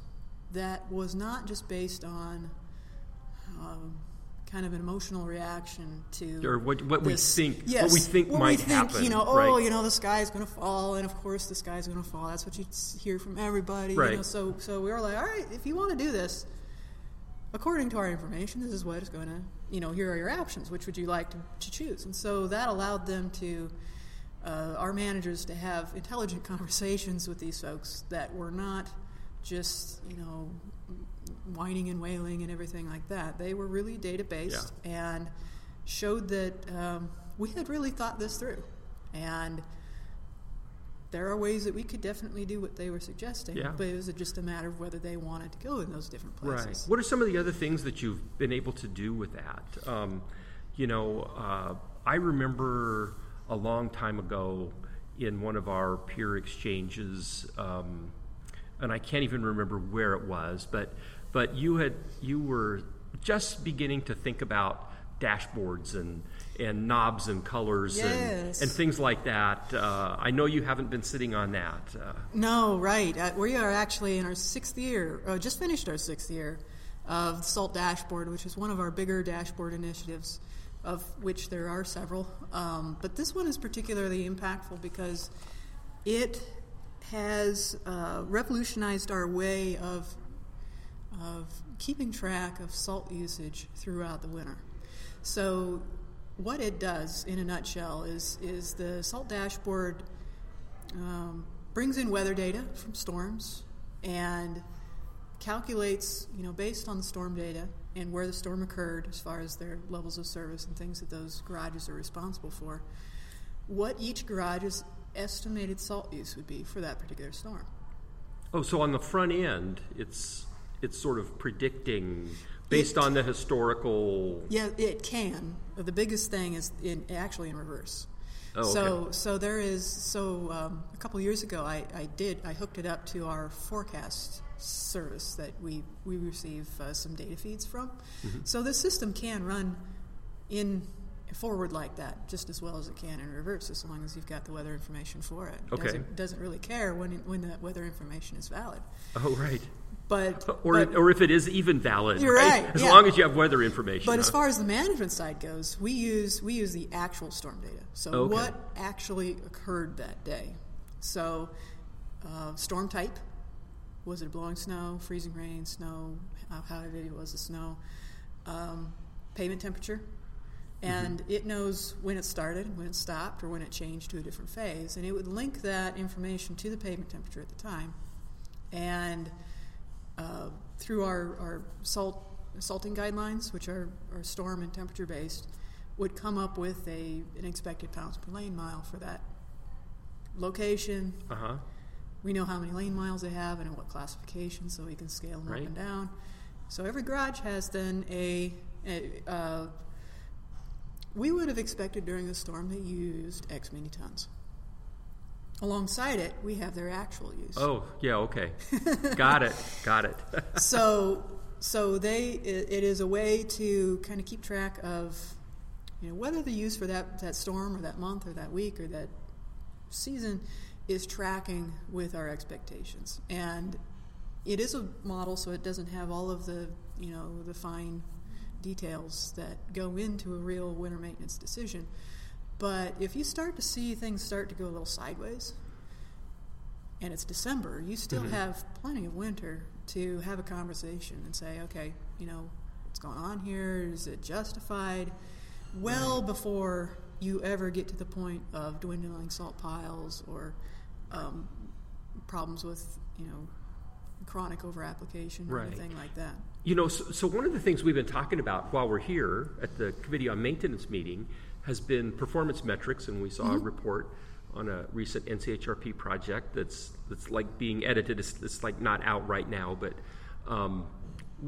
that 0.52 0.90
was 0.90 1.14
not 1.14 1.46
just 1.46 1.68
based 1.68 2.04
on 2.04 2.50
um, 3.60 3.96
kind 4.50 4.66
of 4.66 4.72
an 4.74 4.80
emotional 4.80 5.24
reaction 5.24 6.04
to 6.12 6.46
Or 6.46 6.58
what- 6.58 6.82
what 6.82 7.02
we 7.02 7.16
think- 7.16 7.64
what 7.66 7.90
we 7.90 8.00
think 8.00 8.28
what 8.30 8.38
might 8.38 8.50
we 8.50 8.56
think, 8.58 8.68
happen, 8.68 9.02
you 9.04 9.10
know 9.10 9.24
oh 9.26 9.36
right. 9.36 9.64
you 9.64 9.70
know 9.70 9.82
the 9.82 9.90
sky's 9.90 10.30
going 10.30 10.44
to 10.44 10.52
fall 10.52 10.96
and 10.96 11.04
of 11.06 11.14
course 11.16 11.46
the 11.46 11.54
sky 11.54 11.78
is 11.78 11.88
going 11.88 12.02
to 12.02 12.08
fall 12.08 12.28
that's 12.28 12.44
what 12.44 12.58
you 12.58 12.66
hear 13.00 13.18
from 13.18 13.38
everybody 13.38 13.94
Right. 13.96 14.10
you 14.12 14.16
know 14.18 14.22
so 14.22 14.54
so 14.58 14.80
we 14.80 14.90
were 14.90 15.00
like 15.00 15.16
all 15.16 15.24
right 15.24 15.46
if 15.52 15.66
you 15.66 15.74
want 15.74 15.90
to 15.90 15.96
do 16.04 16.12
this 16.12 16.46
according 17.54 17.90
to 17.90 17.98
our 17.98 18.10
information 18.10 18.60
this 18.60 18.72
is 18.72 18.84
what 18.84 19.02
is 19.02 19.08
going 19.08 19.28
to 19.28 19.40
you 19.70 19.80
know 19.80 19.92
here 19.92 20.10
are 20.10 20.16
your 20.16 20.30
options 20.30 20.70
which 20.70 20.86
would 20.86 20.96
you 20.96 21.06
like 21.06 21.30
to, 21.30 21.38
to 21.60 21.70
choose? 21.70 22.04
And 22.04 22.14
so 22.14 22.46
that 22.48 22.68
allowed 22.68 23.06
them 23.06 23.30
to 23.40 23.70
uh, 24.44 24.74
our 24.78 24.92
managers 24.92 25.44
to 25.46 25.54
have 25.54 25.92
intelligent 25.94 26.44
conversations 26.52 27.28
with 27.28 27.38
these 27.38 27.60
folks 27.60 28.04
that 28.08 28.34
were 28.34 28.50
not 28.50 28.90
just 29.42 30.00
you 30.08 30.16
know 30.16 30.50
whining 31.54 31.88
and 31.88 32.00
wailing 32.00 32.42
and 32.42 32.50
everything 32.50 32.88
like 32.88 33.06
that. 33.08 33.38
They 33.38 33.54
were 33.54 33.66
really 33.66 33.96
data 33.96 34.24
based 34.24 34.72
and 34.84 35.28
showed 35.84 36.28
that 36.28 36.54
um, 36.76 37.10
we 37.38 37.50
had 37.50 37.68
really 37.68 37.90
thought 37.90 38.18
this 38.18 38.36
through. 38.36 38.62
And 39.14 39.62
there 41.12 41.28
are 41.28 41.36
ways 41.36 41.64
that 41.64 41.74
we 41.74 41.82
could 41.84 42.00
definitely 42.00 42.44
do 42.44 42.60
what 42.60 42.74
they 42.76 42.90
were 42.90 42.98
suggesting 42.98 43.56
Yeah. 43.56 43.72
but 43.76 43.86
it 43.86 43.94
was 43.94 44.06
just 44.08 44.38
a 44.38 44.42
matter 44.42 44.68
of 44.68 44.80
whether 44.80 44.98
they 44.98 45.16
wanted 45.16 45.52
to 45.52 45.58
go 45.58 45.80
in 45.80 45.92
those 45.92 46.08
different 46.08 46.34
places 46.36 46.66
Right. 46.66 46.90
What 46.90 46.98
are 46.98 47.02
some 47.04 47.20
of 47.22 47.28
the 47.28 47.38
other 47.38 47.52
things 47.52 47.84
that 47.84 48.02
you've 48.02 48.38
been 48.38 48.52
able 48.52 48.72
to 48.72 48.88
do 48.88 49.12
with 49.14 49.32
that? 49.34 49.62
Um, 49.86 50.22
you 50.74 50.86
know, 50.86 51.30
uh, 51.36 51.74
I 52.04 52.16
remember 52.16 53.14
a 53.48 53.54
long 53.54 53.90
time 53.90 54.18
ago 54.18 54.72
in 55.18 55.40
one 55.42 55.54
of 55.56 55.68
our 55.68 55.98
peer 55.98 56.36
exchanges, 56.38 57.46
um, 57.58 58.10
and 58.80 58.90
I 58.90 58.98
can't 58.98 59.22
even 59.22 59.44
remember 59.44 59.78
where 59.78 60.14
it 60.14 60.24
was, 60.24 60.66
but 60.70 60.94
but 61.32 61.54
you 61.54 61.76
had 61.76 61.94
you 62.20 62.40
were 62.40 62.82
just 63.20 63.62
beginning 63.62 64.02
to 64.02 64.14
think 64.14 64.42
about 64.42 64.90
dashboards 65.20 65.94
and 65.94 66.22
and 66.62 66.86
knobs 66.88 67.28
and 67.28 67.44
colors 67.44 67.96
Yes. 67.98 68.60
and, 68.60 68.62
and 68.62 68.70
things 68.70 68.98
like 68.98 69.24
that. 69.24 69.72
Uh, 69.74 70.16
I 70.18 70.30
know 70.30 70.46
you 70.46 70.62
haven't 70.62 70.90
been 70.90 71.02
sitting 71.02 71.34
on 71.34 71.52
that. 71.52 71.94
Uh, 72.00 72.12
No, 72.34 72.78
right. 72.78 73.16
Uh, 73.16 73.32
we 73.36 73.56
are 73.56 73.70
actually 73.70 74.18
in 74.18 74.26
our 74.26 74.34
sixth 74.34 74.78
year, 74.78 75.20
uh, 75.26 75.38
just 75.38 75.58
finished 75.58 75.88
our 75.88 75.98
sixth 75.98 76.30
year 76.30 76.58
of 77.06 77.38
the 77.38 77.42
SALT 77.42 77.74
Dashboard, 77.74 78.30
which 78.30 78.46
is 78.46 78.56
one 78.56 78.70
of 78.70 78.78
our 78.80 78.90
bigger 78.90 79.22
dashboard 79.22 79.72
initiatives, 79.74 80.40
of 80.84 81.02
which 81.20 81.48
there 81.50 81.68
are 81.68 81.84
several. 81.84 82.26
Um, 82.52 82.96
but 83.02 83.16
this 83.16 83.34
one 83.34 83.46
is 83.46 83.58
particularly 83.58 84.28
impactful 84.28 84.80
because 84.80 85.30
it 86.04 86.40
has 87.10 87.76
uh, 87.86 88.22
revolutionized 88.26 89.10
our 89.10 89.26
way 89.26 89.76
of 89.76 90.06
of 91.20 91.46
keeping 91.78 92.10
track 92.10 92.58
of 92.58 92.74
salt 92.74 93.12
usage 93.12 93.66
throughout 93.76 94.22
the 94.22 94.28
winter. 94.28 94.56
So, 95.20 95.82
what 96.36 96.60
it 96.60 96.78
does, 96.78 97.24
in 97.24 97.38
a 97.38 97.44
nutshell, 97.44 98.04
is 98.04 98.38
is 98.42 98.74
the 98.74 99.02
salt 99.02 99.28
dashboard 99.28 100.02
um, 100.94 101.46
brings 101.74 101.98
in 101.98 102.10
weather 102.10 102.34
data 102.34 102.62
from 102.74 102.94
storms 102.94 103.62
and 104.02 104.62
calculates, 105.38 106.26
you 106.36 106.42
know, 106.42 106.52
based 106.52 106.88
on 106.88 106.96
the 106.96 107.02
storm 107.02 107.34
data 107.34 107.68
and 107.96 108.12
where 108.12 108.26
the 108.26 108.32
storm 108.32 108.62
occurred, 108.62 109.06
as 109.10 109.20
far 109.20 109.40
as 109.40 109.56
their 109.56 109.78
levels 109.88 110.18
of 110.18 110.26
service 110.26 110.66
and 110.66 110.76
things 110.76 111.00
that 111.00 111.10
those 111.10 111.42
garages 111.42 111.88
are 111.88 111.94
responsible 111.94 112.50
for, 112.50 112.82
what 113.66 113.96
each 113.98 114.26
garage's 114.26 114.84
estimated 115.14 115.78
salt 115.78 116.12
use 116.12 116.36
would 116.36 116.46
be 116.46 116.62
for 116.62 116.80
that 116.80 116.98
particular 116.98 117.32
storm. 117.32 117.66
Oh, 118.54 118.62
so 118.62 118.80
on 118.80 118.92
the 118.92 118.98
front 118.98 119.32
end, 119.32 119.80
it's 119.96 120.46
it's 120.80 120.98
sort 120.98 121.18
of 121.18 121.38
predicting 121.38 122.28
based 122.68 122.96
it, 122.96 123.02
on 123.02 123.14
the 123.14 123.22
historical. 123.22 124.42
Yeah, 124.48 124.68
it 124.78 125.02
can. 125.02 125.56
The 125.76 125.92
biggest 125.92 126.30
thing 126.30 126.54
is 126.54 126.72
in, 126.82 127.04
actually 127.10 127.50
in 127.50 127.56
reverse. 127.56 128.06
Oh, 128.54 128.62
so 128.64 128.80
okay. 128.80 129.12
so 129.12 129.38
there 129.38 129.58
is 129.58 129.86
so 129.86 130.50
um, 130.52 130.84
a 130.92 130.96
couple 130.98 131.18
years 131.20 131.42
ago 131.42 131.64
I, 131.64 131.84
I 131.94 132.06
did 132.16 132.38
I 132.44 132.52
hooked 132.52 132.76
it 132.76 132.84
up 132.84 133.06
to 133.06 133.26
our 133.26 133.48
forecast 133.48 134.42
service 134.58 135.34
that 135.36 135.52
we 135.62 135.82
we 136.04 136.18
receive 136.18 136.68
uh, 136.80 136.92
some 136.92 137.14
data 137.14 137.36
feeds 137.36 137.64
from. 137.64 137.90
Mm-hmm. 138.26 138.40
So 138.44 138.62
the 138.62 138.74
system 138.74 139.12
can 139.14 139.44
run 139.44 139.76
in 140.50 140.86
forward 141.34 141.72
like 141.72 141.96
that 141.96 142.28
just 142.28 142.50
as 142.50 142.60
well 142.60 142.76
as 142.76 142.88
it 142.88 142.96
can 142.96 143.18
in 143.18 143.32
reverse 143.32 143.70
as 143.70 143.84
long 143.86 144.04
as 144.04 144.14
you've 144.14 144.26
got 144.26 144.44
the 144.44 144.52
weather 144.52 144.74
information 144.74 145.22
for 145.22 145.48
it. 145.48 145.58
Okay. 145.72 145.84
Doesn't, 145.84 146.16
doesn't 146.16 146.40
really 146.40 146.58
care 146.58 146.94
when 146.94 147.12
when 147.24 147.40
the 147.40 147.56
weather 147.62 147.84
information 147.84 148.36
is 148.36 148.48
valid. 148.48 148.82
Oh 149.16 149.34
right. 149.36 149.62
But 150.12 150.46
or 150.62 150.84
but, 150.84 150.94
or 150.94 151.10
if 151.10 151.22
it 151.22 151.30
is 151.30 151.48
even 151.48 151.80
valid. 151.80 152.20
You're 152.20 152.36
right. 152.36 152.66
As 152.74 152.82
yeah. 152.82 152.90
long 152.90 153.06
as 153.06 153.16
you 153.16 153.22
have 153.22 153.34
weather 153.34 153.62
information. 153.62 154.04
But 154.04 154.16
huh? 154.16 154.20
as 154.20 154.28
far 154.30 154.46
as 154.46 154.58
the 154.58 154.64
management 154.64 155.10
side 155.10 155.40
goes, 155.40 155.80
we 155.80 155.92
use 155.92 156.42
we 156.42 156.52
use 156.52 156.72
the 156.72 156.86
actual 156.92 157.30
storm 157.30 157.60
data. 157.62 157.82
So 157.94 158.10
Okay. 158.12 158.34
what 158.34 158.54
actually 158.76 159.32
occurred 159.46 159.96
that 159.96 160.22
day. 160.22 160.50
So 161.00 161.48
uh, 162.26 162.54
storm 162.56 162.88
type. 162.88 163.18
Was 164.04 164.20
it 164.20 164.32
blowing 164.32 164.56
snow, 164.56 164.98
freezing 165.00 165.32
rain, 165.32 165.64
snow? 165.64 166.18
How, 166.50 166.60
how 166.68 166.80
heavy 166.80 167.08
was 167.08 167.32
the 167.32 167.38
snow? 167.38 167.78
Um, 168.44 168.92
pavement 169.34 169.62
temperature, 169.62 170.00
and 170.82 171.22
it 171.28 171.46
knows 171.46 171.94
when 172.02 172.16
it 172.16 172.24
started, 172.24 172.76
when 172.76 172.86
it 172.86 172.96
stopped, 172.96 173.44
or 173.44 173.48
when 173.48 173.62
it 173.62 173.70
changed 173.70 174.10
to 174.10 174.18
a 174.18 174.20
different 174.20 174.50
phase, 174.50 174.96
and 174.96 175.06
it 175.06 175.12
would 175.12 175.28
link 175.28 175.62
that 175.62 175.96
information 175.96 176.56
to 176.56 176.68
the 176.68 176.76
pavement 176.76 177.10
temperature 177.10 177.40
at 177.40 177.48
the 177.48 177.54
time, 177.54 177.94
and 178.72 179.30
uh, 180.22 180.50
through 180.78 181.04
our, 181.04 181.36
our 181.40 181.62
salt 181.82 182.24
salting 182.58 182.94
guidelines, 182.94 183.52
which 183.52 183.68
are, 183.68 183.88
are 184.14 184.22
storm 184.22 184.62
and 184.62 184.72
temperature 184.72 185.06
based, 185.06 185.48
would 185.96 186.14
come 186.14 186.38
up 186.38 186.58
with 186.58 186.86
a 186.88 187.22
an 187.38 187.44
expected 187.44 187.90
pounds 187.92 188.16
per 188.18 188.30
lane 188.32 188.54
mile 188.56 188.82
for 188.82 188.98
that 188.98 189.20
location. 190.36 191.12
Uh 191.30 191.34
huh. 191.34 191.54
We 192.22 192.32
know 192.32 192.44
how 192.44 192.58
many 192.60 192.72
lane 192.72 192.94
miles 192.94 193.22
they 193.22 193.30
have 193.30 193.58
and 193.58 193.68
in 193.68 193.74
what 193.76 193.88
classification, 193.88 194.68
so 194.70 194.84
we 194.84 194.94
can 194.94 195.08
scale 195.08 195.40
them 195.40 195.52
Right. 195.52 195.62
up 195.62 195.66
and 195.66 195.76
down. 195.76 196.08
So 196.68 196.84
every 196.84 197.02
garage 197.02 197.40
has 197.40 197.68
then 197.68 198.04
a, 198.10 198.52
a 198.86 199.10
uh, 199.26 199.66
we 201.14 201.30
would 201.30 201.48
have 201.48 201.58
expected 201.58 202.04
during 202.06 202.26
the 202.26 202.34
storm 202.34 202.70
they 202.70 202.78
used 202.78 203.50
X 203.52 203.72
many 203.72 203.88
tons. 203.88 204.28
Alongside 205.62 206.18
it, 206.18 206.34
we 206.42 206.56
have 206.56 206.74
their 206.74 206.90
actual 206.90 207.32
use. 207.34 207.56
Oh 207.56 207.84
yeah. 208.00 208.16
Okay. 208.16 208.50
Got 209.16 209.44
it. 209.44 209.54
Got 209.84 210.04
it. 210.04 210.16
so 210.56 211.24
so 211.60 211.98
they 211.98 212.30
it, 212.30 212.82
is 212.82 213.00
a 213.00 213.06
way 213.06 213.44
to 213.44 213.98
kind 213.98 214.18
of 214.18 214.26
keep 214.26 214.42
track 214.42 214.78
of 214.82 215.16
you 216.00 216.08
know 216.08 216.14
whether 216.16 216.42
the 216.42 216.50
use 216.50 216.76
for 216.76 216.86
that 216.88 217.20
that 217.20 217.36
storm 217.36 217.76
or 217.76 217.80
that 217.82 217.98
month 217.98 218.26
or 218.26 218.32
that 218.32 218.50
week 218.50 218.80
or 218.80 218.88
that 218.88 219.08
season 219.90 220.40
is 220.88 221.06
tracking 221.06 221.72
with 221.90 222.16
our 222.16 222.28
expectations 222.28 223.20
and 223.30 223.78
it 224.44 224.58
is 224.58 224.74
a 224.74 224.88
model 225.04 225.36
so 225.36 225.52
it 225.52 225.62
doesn't 225.62 225.86
have 225.86 226.10
all 226.10 226.30
of 226.30 226.46
the 226.46 226.68
you 227.00 227.12
know 227.12 227.42
the 227.46 227.54
fine 227.54 228.02
details 228.60 229.32
that 229.36 229.72
go 229.72 229.96
into 229.96 230.34
a 230.34 230.38
real 230.38 230.72
winter 230.74 230.98
maintenance 230.98 231.38
decision 231.38 231.86
but 232.62 232.94
if 233.00 233.16
you 233.16 233.24
start 233.24 233.56
to 233.56 233.62
see 233.62 233.96
things 233.96 234.22
start 234.22 234.48
to 234.48 234.54
go 234.54 234.66
a 234.66 234.66
little 234.66 234.86
sideways 234.86 235.54
and 237.00 237.12
it's 237.12 237.24
December, 237.24 237.82
you 237.84 237.96
still 237.96 238.22
have 238.22 238.64
plenty 238.80 239.04
of 239.04 239.16
winter 239.16 239.64
to 239.88 240.20
have 240.20 240.38
a 240.38 240.44
conversation 240.44 241.20
and 241.24 241.34
say, 241.34 241.58
okay, 241.64 241.92
you 242.20 242.26
know, 242.26 242.48
what's 242.84 243.00
going 243.00 243.18
on 243.18 243.40
here? 243.40 243.90
Is 243.92 244.06
it 244.06 244.22
justified? 244.22 245.10
Well 245.80 246.22
before 246.22 246.96
you 247.18 247.42
ever 247.42 247.68
get 247.70 247.88
to 247.88 247.96
the 247.96 248.04
point 248.04 248.42
of 248.52 248.78
dwindling 248.78 249.28
salt 249.30 249.58
piles 249.58 250.22
or 250.28 250.54
um, 251.10 251.48
problems 252.28 252.62
with, 252.62 252.96
you 253.18 253.24
know, 253.24 253.48
chronic 254.26 254.64
over 254.64 254.84
application 254.84 255.48
or 255.50 255.56
Right. 255.56 255.66
anything 255.66 255.96
like 255.96 256.14
that. 256.14 256.36
You 256.62 256.76
know, 256.76 256.86
so, 256.86 257.10
so 257.10 257.26
one 257.26 257.44
of 257.44 257.52
the 257.52 257.58
things 257.58 257.82
we've 257.82 257.96
been 257.96 258.06
talking 258.06 258.38
about 258.38 258.72
while 258.72 258.88
we're 258.88 259.00
here 259.00 259.50
at 259.60 259.76
the 259.78 259.90
Committee 260.02 260.28
on 260.28 260.40
Maintenance 260.40 260.88
meeting 260.88 261.26
has 261.62 261.80
been 261.80 262.12
performance 262.12 262.64
metrics, 262.64 263.08
and 263.08 263.22
we 263.22 263.30
saw 263.30 263.52
a 263.52 263.58
report 263.58 264.14
on 264.54 264.68
a 264.68 264.86
recent 264.92 265.24
NCHRP 265.26 265.96
project 265.96 266.54
that's 266.54 266.92
that's 267.08 267.30
like 267.30 267.58
being 267.58 267.84
edited. 267.84 268.18
It's, 268.18 268.40
it's 268.42 268.62
like 268.62 268.80
not 268.80 269.04
out 269.04 269.26
right 269.28 269.48
now, 269.48 269.76
but 269.78 269.94
um, 270.46 270.86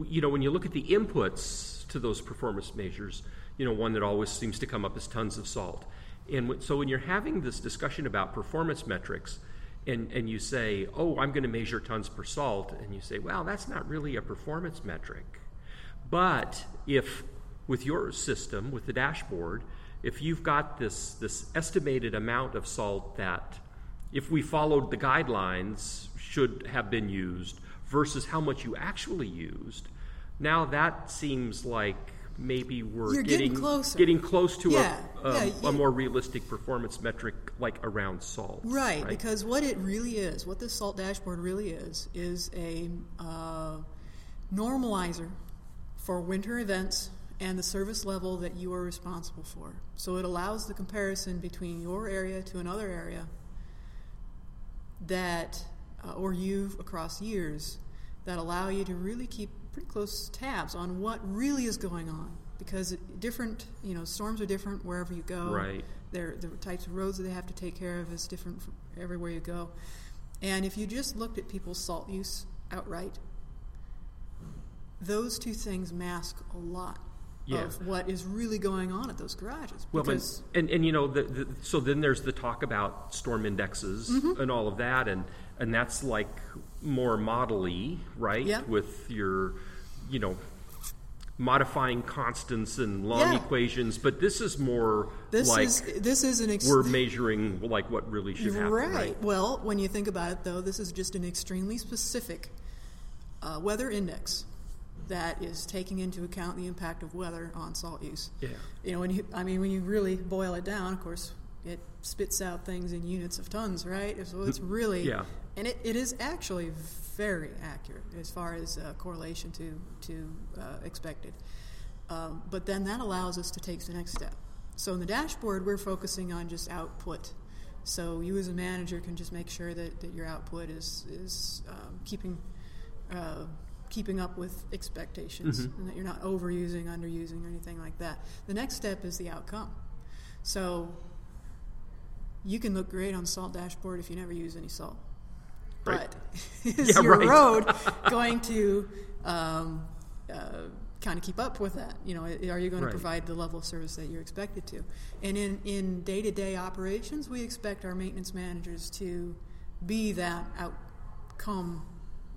you 0.06 0.20
know, 0.20 0.28
when 0.28 0.42
you 0.42 0.50
look 0.50 0.66
at 0.66 0.72
the 0.72 0.82
inputs 0.82 1.86
to 1.88 1.98
those 1.98 2.20
performance 2.20 2.74
measures, 2.74 3.22
you 3.56 3.64
know, 3.64 3.72
one 3.72 3.92
that 3.92 4.02
always 4.02 4.30
seems 4.30 4.58
to 4.60 4.66
come 4.66 4.84
up 4.84 4.96
is 4.96 5.06
tons 5.06 5.38
of 5.38 5.46
salt. 5.46 5.84
And 6.32 6.48
w- 6.48 6.60
so 6.60 6.76
when 6.76 6.88
you're 6.88 6.98
having 6.98 7.42
this 7.42 7.60
discussion 7.60 8.06
about 8.06 8.34
performance 8.34 8.86
metrics, 8.86 9.38
and, 9.86 10.10
and 10.12 10.28
you 10.28 10.38
say, 10.38 10.88
oh, 10.94 11.18
I'm 11.18 11.30
going 11.30 11.42
to 11.42 11.48
measure 11.48 11.78
tons 11.78 12.08
per 12.08 12.24
salt, 12.24 12.72
and 12.82 12.94
you 12.94 13.00
say, 13.00 13.18
well, 13.18 13.44
that's 13.44 13.68
not 13.68 13.88
really 13.88 14.16
a 14.16 14.22
performance 14.22 14.82
metric. 14.82 15.40
But 16.10 16.64
if 16.86 17.22
with 17.66 17.84
your 17.84 18.10
system, 18.12 18.70
with 18.70 18.86
the 18.86 18.92
dashboard, 18.92 19.62
if 20.04 20.20
you've 20.20 20.42
got 20.42 20.78
this, 20.78 21.14
this 21.14 21.46
estimated 21.54 22.14
amount 22.14 22.54
of 22.54 22.66
salt 22.66 23.16
that, 23.16 23.58
if 24.12 24.30
we 24.30 24.42
followed 24.42 24.90
the 24.90 24.98
guidelines, 24.98 26.08
should 26.18 26.68
have 26.70 26.90
been 26.90 27.08
used 27.08 27.58
versus 27.86 28.26
how 28.26 28.40
much 28.40 28.64
you 28.64 28.76
actually 28.76 29.26
used, 29.26 29.88
now 30.38 30.66
that 30.66 31.10
seems 31.10 31.64
like 31.64 31.96
maybe 32.36 32.82
we're 32.82 33.14
You're 33.14 33.22
getting 33.22 33.54
closer. 33.54 33.96
getting 33.96 34.20
close 34.20 34.58
to 34.58 34.70
Yeah, 34.70 34.96
a, 35.22 35.28
a, 35.28 35.46
yeah, 35.46 35.52
a 35.64 35.72
more 35.72 35.90
realistic 35.90 36.46
performance 36.48 37.00
metric 37.00 37.34
like 37.58 37.78
around 37.82 38.22
salt. 38.22 38.60
Right, 38.64 39.06
because 39.08 39.42
what 39.42 39.62
it 39.62 39.78
really 39.78 40.18
is, 40.18 40.46
what 40.46 40.58
this 40.58 40.74
salt 40.74 40.98
dashboard 40.98 41.38
really 41.38 41.70
is, 41.70 42.08
is 42.12 42.50
a 42.54 42.90
uh, 43.18 43.76
normalizer 44.52 45.30
for 45.96 46.20
winter 46.20 46.58
events 46.58 47.10
and 47.40 47.58
the 47.58 47.62
service 47.62 48.04
level 48.04 48.36
that 48.38 48.56
you 48.56 48.72
are 48.72 48.82
responsible 48.82 49.42
for. 49.42 49.74
So 49.96 50.16
it 50.16 50.24
allows 50.24 50.66
the 50.66 50.74
comparison 50.74 51.38
between 51.38 51.80
your 51.80 52.08
area 52.08 52.42
to 52.42 52.58
another 52.58 52.88
area 52.88 53.26
that, 55.06 55.64
uh, 56.04 56.12
or 56.12 56.32
you 56.32 56.70
across 56.78 57.20
years, 57.20 57.78
that 58.24 58.38
allow 58.38 58.68
you 58.68 58.84
to 58.84 58.94
really 58.94 59.26
keep 59.26 59.50
pretty 59.72 59.88
close 59.88 60.28
tabs 60.30 60.74
on 60.74 61.00
what 61.00 61.20
really 61.24 61.64
is 61.64 61.76
going 61.76 62.08
on. 62.08 62.36
Because 62.58 62.96
different, 63.18 63.66
you 63.82 63.94
know, 63.94 64.04
storms 64.04 64.40
are 64.40 64.46
different 64.46 64.84
wherever 64.84 65.12
you 65.12 65.22
go. 65.22 65.50
Right. 65.50 65.84
Their, 66.12 66.36
the 66.40 66.48
types 66.48 66.86
of 66.86 66.94
roads 66.94 67.18
that 67.18 67.24
they 67.24 67.30
have 67.30 67.46
to 67.46 67.54
take 67.54 67.76
care 67.76 67.98
of 67.98 68.12
is 68.12 68.28
different 68.28 68.62
everywhere 68.98 69.30
you 69.30 69.40
go. 69.40 69.70
And 70.40 70.64
if 70.64 70.78
you 70.78 70.86
just 70.86 71.16
looked 71.16 71.36
at 71.36 71.48
people's 71.48 71.82
salt 71.82 72.08
use 72.08 72.46
outright, 72.70 73.18
those 75.00 75.38
two 75.38 75.52
things 75.52 75.92
mask 75.92 76.36
a 76.54 76.56
lot 76.56 76.98
Yeah. 77.46 77.64
of 77.64 77.86
what 77.86 78.08
is 78.08 78.24
really 78.24 78.58
going 78.58 78.90
on 78.90 79.10
at 79.10 79.18
those 79.18 79.34
garages. 79.34 79.86
Well, 79.92 80.02
because 80.02 80.42
and, 80.54 80.70
and 80.70 80.84
you 80.84 80.92
know, 80.92 81.06
the, 81.06 81.22
the, 81.24 81.46
so 81.62 81.78
then 81.78 82.00
there's 82.00 82.22
the 82.22 82.32
talk 82.32 82.62
about 82.62 83.14
storm 83.14 83.44
indexes 83.44 84.08
Mm-hmm. 84.10 84.40
and 84.40 84.50
all 84.50 84.66
of 84.66 84.78
that, 84.78 85.08
and 85.08 85.24
and 85.58 85.72
that's 85.74 86.02
like 86.02 86.28
more 86.82 87.16
model-y, 87.16 87.96
right? 88.16 88.44
Yeah. 88.44 88.62
With 88.62 89.10
your, 89.10 89.52
you 90.10 90.18
know, 90.18 90.36
modifying 91.36 92.02
constants 92.02 92.78
and 92.78 93.06
long 93.08 93.20
Yeah. 93.32 93.36
equations, 93.36 93.98
but 93.98 94.20
this 94.20 94.40
is 94.40 94.58
more 94.58 95.08
this 95.30 95.48
like 95.48 95.66
is 95.66 95.80
this 96.00 96.22
is 96.24 96.40
an 96.40 96.50
ex- 96.50 96.66
we're 96.66 96.82
measuring 96.84 97.60
like 97.60 97.90
what 97.90 98.10
really 98.10 98.34
should 98.34 98.54
happen, 98.54 98.70
right. 98.72 98.90
right? 98.90 99.22
Well, 99.22 99.60
when 99.62 99.78
you 99.78 99.88
think 99.88 100.06
about 100.08 100.30
it, 100.32 100.44
though, 100.44 100.60
this 100.60 100.78
is 100.78 100.92
just 100.92 101.14
an 101.16 101.24
extremely 101.24 101.76
specific 101.76 102.50
uh, 103.42 103.58
weather 103.60 103.90
index 103.90 104.44
that 105.08 105.42
is 105.42 105.66
taking 105.66 105.98
into 105.98 106.24
account 106.24 106.56
the 106.56 106.66
impact 106.66 107.02
of 107.02 107.14
weather 107.14 107.50
on 107.54 107.74
salt 107.74 108.02
use. 108.02 108.30
Yeah. 108.40 108.48
You 108.82 108.92
know, 108.92 109.00
when 109.00 109.10
you, 109.10 109.26
I 109.34 109.42
mean, 109.44 109.60
when 109.60 109.70
you 109.70 109.80
really 109.80 110.16
boil 110.16 110.54
it 110.54 110.64
down, 110.64 110.92
of 110.92 111.00
course, 111.00 111.32
it 111.64 111.78
spits 112.02 112.42
out 112.42 112.64
things 112.66 112.92
in 112.92 113.06
units 113.06 113.38
of 113.38 113.48
tons, 113.48 113.86
right? 113.86 114.16
So 114.26 114.42
it's 114.42 114.60
really 114.60 115.02
Yeah. 115.08 115.24
and 115.56 115.66
it, 115.66 115.78
it 115.82 115.96
is 115.96 116.14
actually 116.20 116.72
very 117.16 117.50
accurate 117.62 118.02
as 118.20 118.30
far 118.30 118.54
as 118.54 118.76
uh, 118.78 118.92
correlation 118.98 119.50
to 119.52 119.80
to 120.02 120.36
uh, 120.60 120.62
expected. 120.84 121.32
Um, 122.10 122.42
but 122.50 122.66
then 122.66 122.84
that 122.84 123.00
allows 123.00 123.38
us 123.38 123.50
to 123.52 123.60
take 123.60 123.80
the 123.84 123.94
next 123.94 124.12
step. 124.12 124.34
So 124.76 124.92
in 124.92 125.00
the 125.00 125.06
dashboard, 125.06 125.64
we're 125.64 125.78
focusing 125.78 126.32
on 126.32 126.48
just 126.48 126.70
output. 126.70 127.32
So 127.84 128.20
you 128.20 128.36
as 128.36 128.48
a 128.48 128.52
manager 128.52 129.00
can 129.00 129.14
just 129.16 129.32
make 129.32 129.48
sure 129.48 129.72
that, 129.72 130.00
that 130.00 130.12
your 130.12 130.26
output 130.26 130.68
is 130.68 131.06
is 131.08 131.62
um, 131.68 132.00
keeping 132.04 132.36
uh, 133.12 133.44
keeping 133.94 134.18
up 134.20 134.36
with 134.36 134.64
expectations 134.72 135.60
and 135.60 135.88
that 135.88 135.94
you're 135.94 136.04
not 136.04 136.20
overusing, 136.22 136.86
underusing, 136.86 137.44
or 137.44 137.48
anything 137.48 137.78
like 137.78 137.96
that. 137.98 138.18
The 138.46 138.54
next 138.54 138.74
step 138.74 139.04
is 139.04 139.18
the 139.18 139.28
outcome. 139.30 139.70
So 140.42 140.88
you 142.44 142.58
can 142.58 142.74
look 142.74 142.90
great 142.90 143.14
on 143.14 143.24
salt 143.26 143.52
dashboard 143.52 144.00
if 144.00 144.10
you 144.10 144.16
never 144.16 144.32
use 144.32 144.56
any 144.56 144.68
salt. 144.68 144.96
Right. 145.84 146.08
But 146.64 146.74
is 146.78 146.96
Yeah, 146.96 147.02
your 147.02 147.18
right. 147.18 147.28
road 147.28 147.74
going 148.10 148.40
to 148.42 148.88
um, 149.24 149.86
uh, 150.32 150.68
kind 151.00 151.18
of 151.18 151.24
keep 151.24 151.38
up 151.38 151.60
with 151.60 151.74
that? 151.74 151.94
You 152.04 152.14
know, 152.14 152.24
are 152.24 152.58
you 152.58 152.70
going 152.70 152.82
Right. 152.82 152.90
to 152.90 152.98
provide 152.98 153.26
the 153.26 153.34
level 153.34 153.58
of 153.60 153.64
service 153.64 153.94
that 153.96 154.06
you're 154.06 154.22
expected 154.22 154.66
to? 154.68 154.82
And 155.22 155.36
in 155.38 155.60
in 155.64 156.02
day 156.02 156.20
to 156.22 156.30
day 156.32 156.56
operations, 156.56 157.28
we 157.28 157.42
expect 157.42 157.84
our 157.84 157.94
maintenance 157.94 158.34
managers 158.34 158.90
to 158.90 159.36
be 159.86 160.12
that 160.12 160.44
outcome 160.58 161.86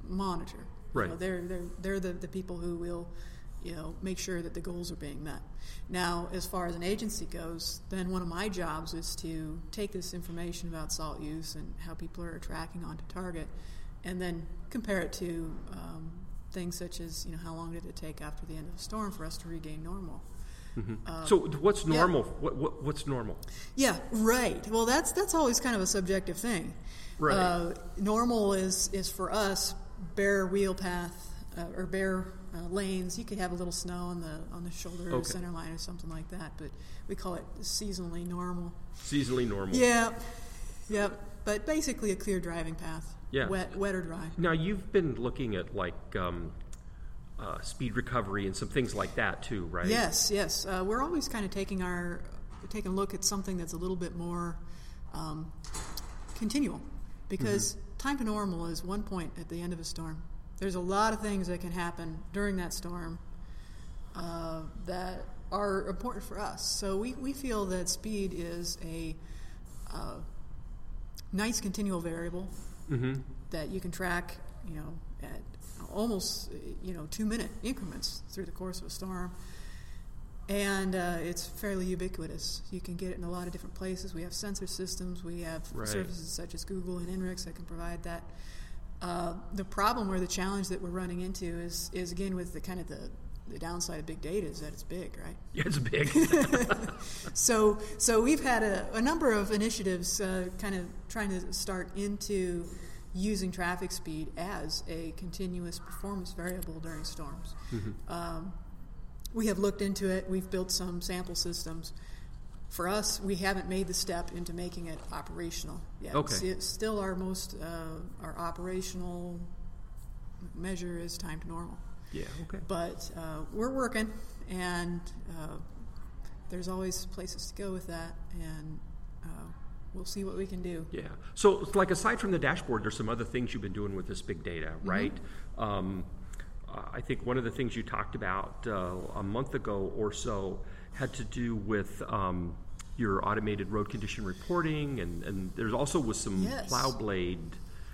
monitor. 0.08 0.67
You 1.06 1.14
know, 1.14 1.18
they're 1.18 1.42
they're 1.42 1.66
they're 1.82 2.00
the, 2.00 2.14
the 2.14 2.28
people 2.28 2.58
who 2.58 2.76
will, 2.76 3.08
you 3.64 3.76
know, 3.76 3.96
make 4.02 4.18
sure 4.18 4.42
that 4.42 4.54
the 4.54 4.62
goals 4.62 4.92
are 4.92 4.96
being 4.96 5.24
met. 5.24 5.42
Now, 5.90 6.30
as 6.34 6.46
far 6.46 6.66
as 6.68 6.76
an 6.76 6.84
agency 6.84 7.26
goes, 7.26 7.82
then 7.90 8.10
one 8.12 8.22
of 8.22 8.28
my 8.28 8.50
jobs 8.50 8.94
is 8.94 9.16
to 9.18 9.60
take 9.72 9.92
this 9.92 10.14
information 10.14 10.70
about 10.70 10.92
salt 10.92 11.22
use 11.22 11.56
and 11.56 11.74
how 11.86 11.94
people 11.94 12.24
are 12.24 12.40
tracking 12.40 12.84
onto 12.84 13.04
target, 13.06 13.48
and 14.04 14.22
then 14.22 14.46
compare 14.70 15.00
it 15.00 15.14
to 15.14 15.54
um, 15.72 16.12
things 16.52 16.78
such 16.78 17.00
as 17.00 17.26
you 17.26 17.32
know 17.32 17.38
how 17.44 17.54
long 17.54 17.72
did 17.74 17.86
it 17.86 17.96
take 17.96 18.22
after 18.22 18.46
the 18.46 18.56
end 18.56 18.68
of 18.68 18.76
a 18.76 18.80
storm 18.80 19.12
for 19.12 19.26
us 19.26 19.38
to 19.38 19.48
regain 19.48 19.84
normal. 19.84 20.22
so 21.26 21.40
what's 21.60 21.86
yeah. 21.86 21.96
normal? 21.96 22.24
What, 22.24 22.56
what, 22.56 22.84
what's 22.84 23.08
normal? 23.08 23.38
Yeah, 23.76 23.98
right. 24.12 24.66
Well, 24.68 24.86
that's 24.86 25.12
that's 25.12 25.34
always 25.34 25.60
kind 25.60 25.76
of 25.76 25.82
a 25.82 25.88
subjective 25.88 26.38
thing. 26.38 26.74
Right. 27.20 27.36
Uh, 27.36 27.74
normal 27.98 28.54
is 28.54 28.90
is 28.94 29.10
for 29.10 29.32
us 29.32 29.74
bare 30.16 30.46
wheel 30.48 30.74
path 30.74 31.30
uh, 31.58 31.66
or 31.76 31.86
bare 31.86 32.34
uh, 32.56 32.62
lanes. 32.70 33.18
You 33.18 33.26
could 33.26 33.38
have 33.40 33.52
a 33.52 33.56
little 33.56 33.72
snow 33.74 33.96
on 33.96 34.22
the 34.22 34.40
on 34.56 34.64
the 34.64 34.72
shoulder 34.72 35.10
or 35.12 35.16
Okay. 35.18 35.30
center 35.30 35.50
line 35.52 35.72
or 35.72 35.78
something 35.78 36.10
like 36.10 36.30
that, 36.30 36.54
but 36.58 36.70
we 37.08 37.16
call 37.16 37.36
it 37.36 37.44
seasonally 37.62 38.28
normal. 38.28 38.74
Seasonally 39.00 39.48
normal. 39.48 39.76
Yeah, 39.76 40.12
yep. 40.90 41.20
But 41.46 41.66
basically, 41.66 42.12
a 42.12 42.16
clear 42.16 42.40
driving 42.40 42.76
path. 42.76 43.14
Yeah. 43.32 43.48
Wet, 43.48 43.76
wet 43.76 43.94
or 43.94 44.02
dry. 44.02 44.26
Now 44.38 44.52
you've 44.54 44.92
been 44.94 45.16
looking 45.16 45.56
at 45.56 45.76
like 45.76 46.16
um, 46.16 46.52
uh, 47.40 47.60
speed 47.62 47.96
recovery 47.98 48.46
and 48.48 48.56
some 48.56 48.70
things 48.70 48.96
like 48.96 49.16
that 49.16 49.44
too, 49.44 49.66
right? 49.66 49.86
Yes, 49.88 50.32
yes. 50.34 50.66
Uh, 50.66 50.84
we're 50.86 51.02
always 51.04 51.28
kind 51.28 51.44
of 51.46 51.52
taking 51.52 51.82
our 51.82 52.22
taking 52.70 52.92
a 52.92 52.96
look 52.96 53.14
at 53.14 53.24
something 53.24 53.58
that's 53.58 53.74
a 53.74 53.78
little 53.78 53.96
bit 53.96 54.16
more 54.16 54.58
um, 55.14 55.52
continual, 56.36 56.82
because 57.30 57.78
time 57.98 58.18
to 58.18 58.24
normal 58.24 58.68
is 58.68 58.84
one 58.84 59.04
point 59.04 59.32
at 59.40 59.50
the 59.50 59.62
end 59.62 59.74
of 59.74 59.80
a 59.80 59.84
storm. 59.84 60.22
There's 60.60 60.76
a 60.76 60.80
lot 60.80 61.14
of 61.14 61.22
things 61.22 61.48
that 61.48 61.62
can 61.62 61.72
happen 61.72 62.18
during 62.34 62.58
that 62.58 62.74
storm 62.74 63.20
uh, 64.16 64.62
that 64.86 65.22
are 65.52 65.88
important 65.88 66.24
for 66.24 66.40
us. 66.40 66.66
So 66.66 66.98
we, 66.98 67.14
we 67.14 67.34
feel 67.34 67.66
that 67.66 67.90
speed 67.90 68.34
is 68.36 68.78
a 68.84 69.16
uh, 69.94 70.16
nice 71.32 71.62
continual 71.62 72.00
variable 72.00 72.48
that 73.52 73.70
you 73.70 73.80
can 73.80 73.92
track, 73.92 74.38
you 74.68 74.76
know, 74.76 74.94
at 75.24 75.42
almost 75.94 76.52
you 76.84 76.94
know 76.94 77.08
two 77.12 77.26
minute 77.26 77.50
increments 77.64 78.22
through 78.30 78.46
the 78.46 78.52
course 78.52 78.80
of 78.82 78.88
a 78.88 78.90
storm. 78.90 79.32
And 80.50 80.96
uh, 80.96 81.18
it's 81.22 81.46
fairly 81.46 81.86
ubiquitous. 81.86 82.62
You 82.72 82.80
can 82.80 82.96
get 82.96 83.12
it 83.12 83.18
in 83.18 83.24
a 83.26 83.30
lot 83.30 83.48
of 83.48 83.52
different 83.54 83.76
places. 83.76 84.14
We 84.14 84.22
have 84.24 84.34
sensor 84.34 84.66
systems. 84.68 85.24
We 85.24 85.42
have 85.42 85.62
Right. 85.74 85.88
services 85.88 86.30
such 86.30 86.54
as 86.54 86.64
Google 86.64 87.00
and 87.00 87.08
Inrix 87.08 87.44
that 87.46 87.56
can 87.56 87.66
provide 87.66 88.04
that. 88.04 88.24
Uh, 89.02 89.34
the 89.54 89.66
problem 89.66 90.10
or 90.10 90.20
the 90.20 90.28
challenge 90.28 90.70
that 90.70 90.82
we're 90.82 90.90
running 90.90 91.22
into 91.22 91.46
is, 91.46 91.92
is 91.94 92.12
again 92.12 92.36
with 92.36 92.54
the 92.54 92.60
kind 92.62 92.80
of 92.80 92.88
the, 92.88 93.10
the 93.50 93.60
downside 93.60 94.00
of 94.00 94.06
big 94.08 94.22
data 94.22 94.48
is 94.48 94.62
that 94.62 94.74
it's 94.74 94.84
big, 94.84 95.16
right? 95.24 95.36
Yeah, 95.54 95.64
it's 95.68 95.78
big. 95.80 96.10
So, 97.34 97.78
so 98.00 98.22
we've 98.22 98.42
had 98.44 98.64
a, 98.64 98.88
a 98.94 99.02
number 99.02 99.32
of 99.32 99.52
initiatives, 99.52 100.20
uh, 100.20 100.48
kind 100.60 100.76
of 100.76 100.86
trying 101.10 101.30
to 101.30 101.54
start 101.54 101.90
into 101.96 102.66
using 103.14 103.52
traffic 103.52 103.92
speed 103.92 104.30
as 104.38 104.84
a 104.90 105.14
continuous 105.18 105.78
performance 105.80 106.34
variable 106.34 106.80
during 106.80 107.04
storms. 107.04 107.54
Um, 108.08 108.54
we 109.38 109.46
have 109.48 109.60
looked 109.60 109.84
into 109.84 110.10
it. 110.10 110.28
We've 110.28 110.50
built 110.50 110.72
some 110.72 111.00
sample 111.00 111.36
systems. 111.36 111.94
For 112.70 112.90
us, 112.90 113.22
we 113.22 113.36
haven't 113.36 113.70
made 113.70 113.86
the 113.88 113.94
step 113.94 114.32
into 114.36 114.52
making 114.52 114.88
it 114.88 114.98
operational 115.14 115.80
yet. 116.02 116.16
Okay. 116.16 116.34
It's, 116.34 116.42
it's 116.44 116.66
still 116.66 117.00
our 117.00 117.16
most 117.16 117.56
uh, 117.62 118.26
our 118.26 118.36
operational 118.38 119.40
measure 120.56 121.00
is 121.00 121.18
time 121.18 121.40
to 121.42 121.48
normal. 121.48 121.78
yeah. 122.12 122.26
Okay. 122.44 122.58
But 122.68 123.10
uh, 123.16 123.44
we're 123.54 123.70
working, 123.72 124.12
and 124.50 125.00
uh, 125.30 125.56
there's 126.50 126.68
always 126.68 127.06
places 127.06 127.52
to 127.52 127.62
go 127.64 127.72
with 127.72 127.88
that, 127.88 128.14
and 128.34 128.80
uh, 129.24 129.28
we'll 129.94 130.04
see 130.06 130.24
what 130.24 130.36
we 130.36 130.48
can 130.48 130.62
do. 130.64 130.86
Yeah. 130.92 131.04
So, 131.36 131.62
it's 131.62 131.76
like 131.76 131.92
aside 131.92 132.20
from 132.20 132.32
the 132.32 132.40
dashboard, 132.40 132.84
there's 132.84 132.98
some 132.98 133.08
other 133.10 133.24
things 133.26 133.54
you've 133.54 133.64
been 133.64 133.72
doing 133.74 133.96
with 133.96 134.08
this 134.08 134.22
big 134.24 134.44
data, 134.44 134.72
Mm-hmm. 134.80 134.90
right? 134.90 135.14
Um, 135.58 136.04
uh, 136.04 136.17
I 136.94 137.02
think 137.02 137.26
one 137.26 137.38
of 137.38 137.44
the 137.44 137.52
things 137.52 137.76
you 137.76 137.84
talked 137.84 138.16
about 138.16 138.66
uh, 138.68 138.92
a 139.16 139.24
month 139.24 139.54
ago 139.56 139.92
or 139.98 140.12
so 140.14 140.60
had 140.94 141.14
to 141.14 141.24
do 141.24 141.56
with 141.56 142.02
um, 142.08 142.56
your 142.98 143.28
automated 143.28 143.70
road 143.72 143.90
condition 143.90 144.26
reporting, 144.26 145.00
and, 145.00 145.24
and 145.24 145.52
there's 145.56 145.74
also 145.74 146.00
was 146.00 146.20
some 146.20 146.44
Yes. 146.44 146.68
plow 146.70 146.92
blade 146.92 147.40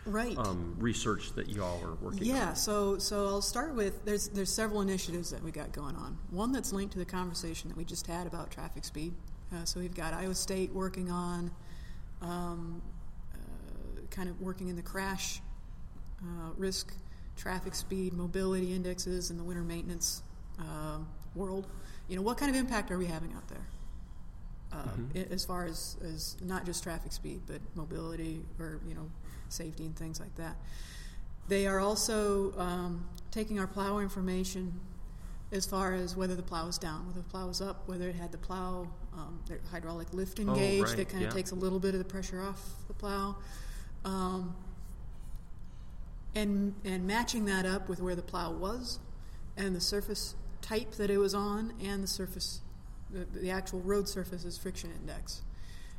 Right. 0.05 0.37
um, 0.37 0.75
research 0.79 1.31
that 1.33 1.47
y'all 1.49 1.81
are 1.83 1.95
working 1.95 2.21
on. 2.23 2.35
Yeah, 2.35 2.53
so 2.53 2.97
so 2.97 3.25
I'll 3.27 3.41
start 3.41 3.73
with 3.73 4.03
there's 4.03 4.27
there's 4.29 4.51
several 4.53 4.81
initiatives 4.81 5.29
that 5.31 5.41
we 5.41 5.49
got 5.51 5.71
going 5.71 5.95
on. 5.95 6.17
One 6.29 6.51
that's 6.51 6.73
linked 6.73 6.91
to 6.93 6.99
the 6.99 7.05
conversation 7.05 7.69
that 7.69 7.77
we 7.77 7.85
just 7.85 8.05
had 8.07 8.27
about 8.27 8.51
traffic 8.51 8.83
speed. 8.83 9.13
Uh, 9.53 9.63
so 9.63 9.79
we've 9.79 9.95
got 9.95 10.13
Iowa 10.13 10.35
State 10.35 10.73
working 10.73 11.09
on 11.09 11.51
um, 12.21 12.81
uh, 13.33 13.37
kind 14.09 14.27
of 14.29 14.41
working 14.41 14.67
in 14.67 14.75
the 14.75 14.81
crash 14.81 15.41
uh, 16.21 16.51
risk, 16.57 16.93
traffic 17.35 17.75
speed, 17.75 18.13
mobility 18.13 18.73
indexes 18.73 19.29
in 19.31 19.37
the 19.37 19.43
winter 19.43 19.63
maintenance 19.63 20.23
um 20.59 21.07
world. 21.35 21.67
You 22.07 22.15
know, 22.15 22.21
what 22.21 22.37
kind 22.37 22.49
of 22.53 22.55
impact 22.59 22.91
are 22.91 22.97
we 22.97 23.05
having 23.07 23.33
out 23.33 23.47
there? 23.47 23.65
Uh, 24.71 24.77
i- 25.15 25.33
As 25.33 25.45
far 25.45 25.65
as, 25.65 25.97
as 26.03 26.35
not 26.41 26.65
just 26.65 26.83
traffic 26.83 27.11
speed, 27.11 27.41
but 27.47 27.59
mobility 27.75 28.43
or 28.59 28.79
you 28.87 28.93
know 28.95 29.09
safety 29.49 29.85
and 29.85 29.95
things 29.95 30.19
like 30.19 30.35
that. 30.35 30.55
They 31.47 31.67
are 31.67 31.79
also 31.79 32.57
um, 32.57 33.07
taking 33.31 33.59
our 33.59 33.67
plow 33.67 33.99
information 33.99 34.79
as 35.51 35.65
far 35.65 35.93
as 35.93 36.15
whether 36.15 36.35
the 36.35 36.41
plow 36.41 36.67
is 36.67 36.77
down, 36.77 37.05
whether 37.07 37.19
the 37.21 37.29
plow 37.29 37.49
is 37.49 37.61
up, 37.61 37.87
whether 37.87 38.07
it 38.09 38.15
had 38.15 38.31
the 38.31 38.37
plow 38.37 38.87
um, 39.13 39.39
the 39.47 39.59
hydraulic 39.71 40.11
lifting 40.13 40.49
Oh, 40.49 40.55
gauge 40.55 40.83
right, 40.83 40.97
that 40.97 41.09
kind 41.09 41.23
of 41.23 41.29
yeah. 41.29 41.35
takes 41.35 41.51
a 41.51 41.55
little 41.55 41.79
bit 41.79 41.93
of 41.93 41.99
the 41.99 42.05
pressure 42.05 42.41
off 42.41 42.59
the 42.87 42.93
plow. 42.93 43.35
Um, 44.05 44.55
and 46.35 46.73
and 46.83 47.05
matching 47.05 47.45
that 47.45 47.65
up 47.65 47.89
with 47.89 48.01
where 48.01 48.15
the 48.15 48.21
plow 48.21 48.51
was 48.51 48.99
and 49.57 49.75
the 49.75 49.81
surface 49.81 50.35
type 50.61 50.91
that 50.93 51.09
it 51.09 51.17
was 51.17 51.33
on 51.33 51.73
and 51.83 52.03
the 52.03 52.07
surface 52.07 52.61
the, 53.11 53.25
the 53.39 53.51
actual 53.51 53.79
road 53.81 54.09
surface's 54.09 54.57
friction 54.57 54.91
index. 54.99 55.43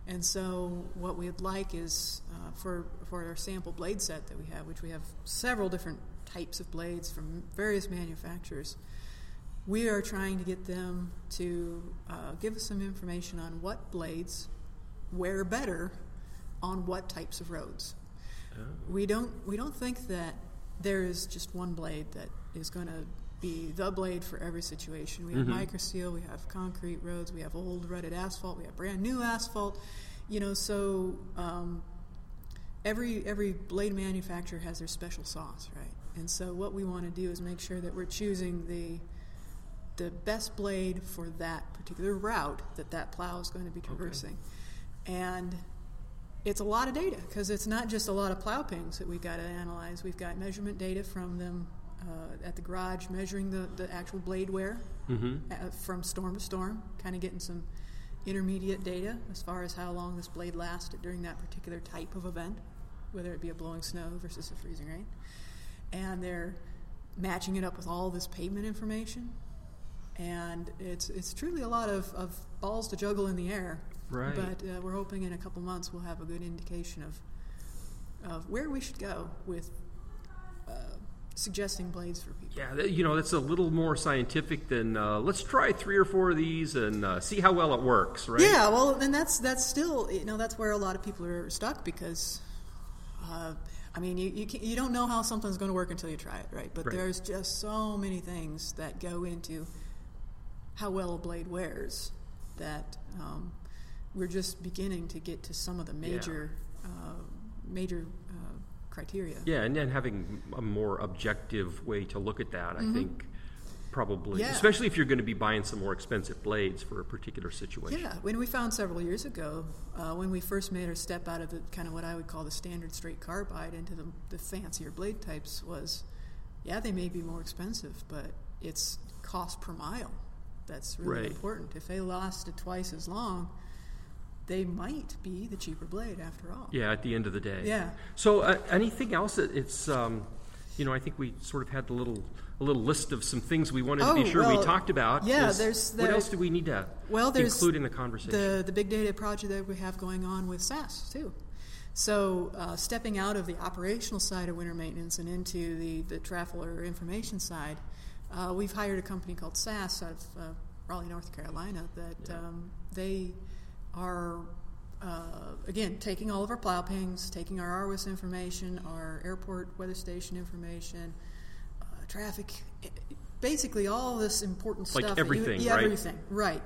And 0.06 0.24
so 0.24 0.84
what 0.94 1.16
we'd 1.16 1.40
like 1.40 1.74
is 1.74 2.22
uh, 2.32 2.50
for 2.54 2.86
for 3.06 3.24
our 3.24 3.36
sample 3.36 3.72
blade 3.72 4.02
set 4.02 4.26
that 4.26 4.38
we 4.38 4.46
have 4.46 4.66
which 4.66 4.82
we 4.82 4.90
have 4.90 5.02
several 5.24 5.68
different 5.68 6.00
types 6.26 6.60
of 6.60 6.70
blades 6.70 7.10
from 7.10 7.44
various 7.54 7.88
manufacturers 7.88 8.76
we 9.66 9.88
are 9.88 10.02
trying 10.02 10.38
to 10.38 10.44
get 10.44 10.66
them 10.66 11.10
to 11.30 11.82
uh, 12.10 12.32
give 12.40 12.54
us 12.54 12.62
some 12.62 12.82
information 12.82 13.38
on 13.38 13.62
what 13.62 13.90
blades 13.90 14.48
wear 15.12 15.44
better 15.44 15.90
on 16.62 16.84
what 16.86 17.08
types 17.08 17.40
of 17.40 17.50
roads 17.50 17.94
we 18.88 19.06
don't 19.06 19.30
we 19.46 19.56
don't 19.56 19.74
think 19.74 20.06
that 20.08 20.34
there 20.80 21.02
is 21.04 21.26
just 21.26 21.54
one 21.54 21.72
blade 21.74 22.06
that 22.12 22.28
is 22.54 22.70
going 22.70 22.86
to 22.86 23.06
be 23.40 23.72
the 23.76 23.90
blade 23.90 24.24
for 24.24 24.38
every 24.38 24.62
situation. 24.62 25.26
We 25.26 25.34
have 25.34 25.46
microseal, 25.46 26.12
we 26.12 26.20
have 26.22 26.48
concrete 26.48 26.98
roads, 27.02 27.32
we 27.32 27.42
have 27.42 27.54
old 27.54 27.88
rutted 27.90 28.12
asphalt, 28.12 28.58
we 28.58 28.64
have 28.64 28.76
brand 28.76 29.00
new 29.02 29.22
asphalt. 29.22 29.78
You 30.28 30.40
know, 30.40 30.54
so 30.54 31.16
um, 31.36 31.82
every 32.84 33.24
every 33.26 33.52
blade 33.52 33.94
manufacturer 33.94 34.58
has 34.60 34.78
their 34.78 34.88
special 34.88 35.24
sauce, 35.24 35.68
right? 35.76 35.90
And 36.16 36.30
so 36.30 36.54
what 36.54 36.72
we 36.72 36.84
want 36.84 37.04
to 37.04 37.10
do 37.10 37.30
is 37.30 37.40
make 37.40 37.60
sure 37.60 37.80
that 37.80 37.94
we're 37.94 38.04
choosing 38.06 38.66
the 38.66 39.00
the 39.96 40.10
best 40.10 40.56
blade 40.56 41.02
for 41.02 41.28
that 41.38 41.72
particular 41.74 42.14
route 42.16 42.62
that 42.76 42.90
that 42.90 43.12
plow 43.12 43.38
is 43.40 43.50
going 43.50 43.64
to 43.64 43.70
be 43.70 43.80
traversing. 43.80 44.36
and 45.06 45.54
it's 46.44 46.60
a 46.60 46.64
lot 46.64 46.88
of 46.88 46.94
data 46.94 47.16
because 47.28 47.50
it's 47.50 47.66
not 47.66 47.88
just 47.88 48.08
a 48.08 48.12
lot 48.12 48.30
of 48.30 48.40
plow 48.40 48.62
pings 48.62 48.98
that 48.98 49.08
we've 49.08 49.22
got 49.22 49.36
to 49.36 49.42
analyze. 49.42 50.04
We've 50.04 50.16
got 50.16 50.36
measurement 50.36 50.78
data 50.78 51.02
from 51.02 51.38
them 51.38 51.66
uh, 52.02 52.46
at 52.46 52.54
the 52.56 52.62
garage, 52.62 53.08
measuring 53.08 53.50
the, 53.50 53.68
the 53.76 53.92
actual 53.92 54.18
blade 54.18 54.50
wear 54.50 54.80
Mm-hmm. 55.08 55.52
uh, 55.52 55.68
from 55.70 56.02
storm 56.02 56.32
to 56.34 56.40
storm, 56.40 56.82
kind 56.96 57.14
of 57.14 57.20
getting 57.20 57.38
some 57.38 57.62
intermediate 58.24 58.82
data 58.84 59.18
as 59.30 59.42
far 59.42 59.62
as 59.62 59.74
how 59.74 59.92
long 59.92 60.16
this 60.16 60.28
blade 60.28 60.54
lasted 60.54 61.02
during 61.02 61.20
that 61.22 61.38
particular 61.38 61.78
type 61.80 62.16
of 62.16 62.24
event, 62.24 62.56
whether 63.12 63.34
it 63.34 63.42
be 63.42 63.50
a 63.50 63.54
blowing 63.54 63.82
snow 63.82 64.04
versus 64.14 64.50
a 64.50 64.54
freezing 64.54 64.88
rain. 64.88 65.04
And 65.92 66.22
they're 66.22 66.56
matching 67.18 67.56
it 67.56 67.64
up 67.64 67.76
with 67.76 67.86
all 67.86 68.08
this 68.08 68.26
pavement 68.26 68.64
information. 68.64 69.30
And 70.16 70.70
it's, 70.80 71.10
it's 71.10 71.34
truly 71.34 71.60
a 71.60 71.68
lot 71.68 71.90
of, 71.90 72.10
of 72.14 72.34
balls 72.62 72.88
to 72.88 72.96
juggle 72.96 73.26
in 73.26 73.36
the 73.36 73.52
air. 73.52 73.82
Right. 74.10 74.34
But 74.34 74.62
uh, 74.68 74.80
we're 74.80 74.92
hoping 74.92 75.22
in 75.22 75.32
a 75.32 75.38
couple 75.38 75.62
months 75.62 75.92
we'll 75.92 76.02
have 76.02 76.20
a 76.20 76.24
good 76.24 76.42
indication 76.42 77.02
of, 77.02 78.30
of 78.30 78.50
where 78.50 78.68
we 78.70 78.80
should 78.80 78.98
go 78.98 79.30
with 79.46 79.70
uh, 80.68 80.72
suggesting 81.34 81.90
blades 81.90 82.22
for 82.22 82.32
people. 82.34 82.56
Yeah, 82.56 82.84
you 82.84 83.02
know, 83.02 83.16
that's 83.16 83.32
a 83.32 83.38
little 83.38 83.70
more 83.70 83.96
scientific 83.96 84.68
than 84.68 84.96
uh, 84.96 85.18
let's 85.18 85.42
try 85.42 85.72
three 85.72 85.96
or 85.96 86.04
four 86.04 86.30
of 86.30 86.36
these 86.36 86.76
and 86.76 87.04
uh, 87.04 87.20
see 87.20 87.40
how 87.40 87.52
well 87.52 87.74
it 87.74 87.82
works, 87.82 88.28
right? 88.28 88.40
Yeah, 88.40 88.68
well, 88.68 88.94
and 88.94 89.12
that's 89.12 89.38
that's 89.38 89.66
still 89.66 90.10
you 90.12 90.24
know 90.24 90.36
that's 90.36 90.58
where 90.58 90.70
a 90.70 90.76
lot 90.76 90.94
of 90.96 91.02
people 91.02 91.26
are 91.26 91.50
stuck 91.50 91.84
because, 91.84 92.40
uh, 93.24 93.54
I 93.94 94.00
mean, 94.00 94.16
you 94.18 94.30
you, 94.30 94.46
you 94.60 94.76
don't 94.76 94.92
know 94.92 95.06
how 95.06 95.22
something's 95.22 95.58
going 95.58 95.70
to 95.70 95.74
work 95.74 95.90
until 95.90 96.10
you 96.10 96.16
try 96.16 96.38
it, 96.38 96.46
right? 96.52 96.70
But 96.72 96.86
Right. 96.86 96.96
there's 96.96 97.20
just 97.20 97.60
so 97.60 97.96
many 97.96 98.20
things 98.20 98.72
that 98.74 99.00
go 99.00 99.24
into 99.24 99.66
how 100.76 100.90
well 100.90 101.14
a 101.14 101.18
blade 101.18 101.48
wears 101.48 102.10
that 102.58 102.96
um, 103.20 103.52
we're 104.14 104.26
just 104.28 104.62
beginning 104.62 105.08
to 105.08 105.18
get 105.20 105.42
to 105.44 105.54
some 105.54 105.80
of 105.80 105.86
the 105.86 105.94
major 105.94 106.50
uh, 106.84 106.88
major 107.66 108.06
uh, 108.30 108.34
criteria. 108.90 109.36
Yeah, 109.44 109.62
and 109.62 109.74
then 109.74 109.90
having 109.90 110.42
a 110.56 110.62
more 110.62 110.98
objective 110.98 111.86
way 111.86 112.04
to 112.04 112.18
look 112.18 112.40
at 112.40 112.50
that, 112.52 112.76
I 112.76 112.92
think 112.92 113.26
probably, 113.90 114.40
Mm-hmm. 114.40 114.40
Yeah. 114.40 114.50
especially 114.52 114.86
if 114.88 114.96
you're 114.96 115.06
going 115.06 115.18
to 115.18 115.24
be 115.24 115.34
buying 115.34 115.62
some 115.64 115.78
more 115.80 115.92
expensive 115.92 116.42
blades 116.42 116.82
for 116.82 117.00
a 117.00 117.04
particular 117.04 117.50
situation. 117.52 118.00
Yeah, 118.00 118.14
when 118.22 118.38
we 118.38 118.44
found 118.46 118.74
several 118.74 119.00
years 119.00 119.24
ago, 119.24 119.64
uh, 119.96 120.14
when 120.14 120.30
we 120.30 120.40
first 120.40 120.72
made 120.72 120.88
our 120.88 120.96
step 120.96 121.28
out 121.28 121.40
of 121.40 121.50
the 121.50 121.60
kind 121.70 121.86
of 121.88 121.94
what 121.94 122.02
I 122.04 122.14
would 122.16 122.26
call 122.26 122.42
the 122.44 122.50
standard 122.50 122.92
straight 122.94 123.20
carbide 123.20 123.72
into 123.72 123.94
the, 123.94 124.04
the 124.30 124.38
fancier 124.38 124.90
blade 124.90 125.22
types, 125.22 125.62
was 125.64 126.02
yeah, 126.64 126.80
they 126.80 126.92
may 126.92 127.08
be 127.08 127.22
more 127.22 127.40
expensive, 127.40 128.04
but 128.08 128.26
it's 128.60 128.98
cost 129.22 129.60
per 129.60 129.72
mile 129.72 130.10
that's 130.66 130.98
really 130.98 131.22
Right. 131.22 131.30
important. 131.30 131.76
If 131.76 131.86
they 131.86 132.00
lasted 132.00 132.56
twice 132.56 132.92
as 132.94 133.06
long, 133.06 133.48
they 134.46 134.64
might 134.64 135.16
be 135.22 135.46
the 135.46 135.56
cheaper 135.56 135.84
blade 135.86 136.20
after 136.20 136.50
all. 136.52 136.68
Yeah, 136.70 136.92
at 136.92 137.02
the 137.02 137.14
end 137.14 137.26
of 137.26 137.32
the 137.32 137.40
day. 137.40 137.62
Yeah. 137.64 137.90
So, 138.14 138.40
uh, 138.40 138.58
anything 138.70 139.14
else? 139.14 139.36
That 139.36 139.54
it's, 139.56 139.88
um, 139.88 140.26
you 140.76 140.84
know, 140.84 140.92
I 140.92 140.98
think 140.98 141.18
we 141.18 141.34
sort 141.40 141.62
of 141.66 141.70
had 141.70 141.86
the 141.86 141.94
little 141.94 142.22
a 142.60 142.64
little 142.64 142.82
list 142.82 143.10
of 143.10 143.24
some 143.24 143.40
things 143.40 143.72
we 143.72 143.82
wanted 143.82 144.02
to 144.04 144.10
Oh, 144.12 144.14
be 144.14 144.30
sure 144.30 144.48
we 144.48 144.62
talked 144.64 144.88
about. 144.88 145.24
yeah, 145.26 145.48
Is- 145.48 145.58
there's- 145.58 145.92
what 145.96 146.10
else 146.10 146.28
do 146.28 146.38
we 146.38 146.50
need 146.50 146.66
to 146.66 146.86
Well, 147.10 147.32
there's 147.32 147.54
include 147.54 147.74
in 147.74 147.82
the 147.82 147.90
conversation? 147.90 148.30
The 148.30 148.62
the 148.64 148.70
big 148.70 148.88
data 148.88 149.12
project 149.12 149.52
that 149.52 149.66
we 149.66 149.74
have 149.76 149.98
going 149.98 150.24
on 150.24 150.46
with 150.46 150.62
SAS 150.62 151.10
too. 151.12 151.32
So 151.94 152.52
uh, 152.56 152.76
stepping 152.76 153.18
out 153.18 153.36
of 153.36 153.46
the 153.46 153.58
operational 153.58 154.20
side 154.20 154.48
of 154.48 154.56
winter 154.56 154.74
maintenance 154.74 155.18
and 155.18 155.28
into 155.28 155.76
the 155.78 156.02
the 156.02 156.18
traveler 156.20 156.84
information 156.84 157.40
side, 157.40 157.76
uh, 158.32 158.52
we've 158.54 158.72
hired 158.72 158.98
a 158.98 159.02
company 159.02 159.34
called 159.34 159.56
SAS 159.56 160.02
out 160.02 160.12
of 160.12 160.42
uh, 160.42 160.46
Raleigh, 160.86 161.06
North 161.06 161.32
Carolina. 161.34 161.88
That 161.96 162.16
Yeah. 162.28 162.38
um, 162.38 162.70
they 162.92 163.34
are. 163.96 164.40
Uh, 165.02 165.52
again, 165.68 165.98
taking 165.98 166.30
all 166.30 166.42
of 166.42 166.48
our 166.50 166.56
plow 166.56 166.80
pings, 166.80 167.28
taking 167.28 167.60
our 167.60 167.86
RWIS 167.86 168.06
information, 168.06 168.80
our 168.86 169.20
airport 169.22 169.68
weather 169.78 169.92
station 169.92 170.38
information, 170.38 171.12
uh, 171.82 171.84
traffic, 172.08 172.50
eh, 172.82 172.88
basically 173.42 173.86
all 173.86 174.16
this 174.16 174.40
important 174.40 174.86
Like 174.94 175.04
stuff. 175.04 175.16
that 175.16 175.20
you- 175.20 175.24
everything, 175.26 175.60
yeah, 175.60 175.74
right? 175.74 175.84
Everything, 175.84 176.18
right. 176.30 176.62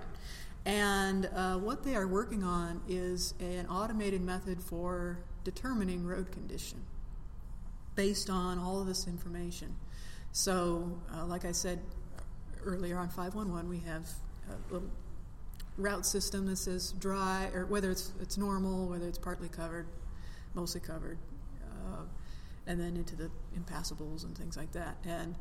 And 0.66 1.26
uh, 1.34 1.56
what 1.58 1.82
they 1.82 1.96
are 1.96 2.06
working 2.06 2.44
on 2.44 2.80
is 2.86 3.34
an 3.40 3.66
automated 3.66 4.20
method 4.20 4.60
for 4.62 5.18
determining 5.42 6.04
road 6.06 6.30
condition 6.30 6.78
based 7.96 8.30
on 8.30 8.60
all 8.60 8.80
of 8.80 8.86
this 8.86 9.08
information. 9.08 9.74
So, 10.30 10.96
uh, 11.12 11.24
like 11.26 11.44
I 11.44 11.50
said 11.52 11.80
earlier 12.64 12.98
on 12.98 13.08
511, 13.08 13.68
we 13.68 13.78
have 13.80 14.06
a 14.48 14.72
little 14.72 14.88
route 15.78 16.04
system 16.04 16.46
that 16.46 16.56
says 16.56 16.92
dry, 16.98 17.48
or 17.54 17.64
whether 17.66 17.90
it's, 17.90 18.12
it's 18.20 18.36
normal, 18.36 18.88
whether 18.88 19.06
it's 19.06 19.18
partly 19.18 19.48
covered, 19.48 19.86
mostly 20.54 20.80
covered, 20.80 21.18
uh, 21.62 22.02
and 22.66 22.78
then 22.78 22.96
into 22.96 23.16
the 23.16 23.30
impassables 23.58 24.24
and 24.24 24.36
things 24.36 24.56
like 24.56 24.72
that. 24.72 24.96
And 25.06 25.36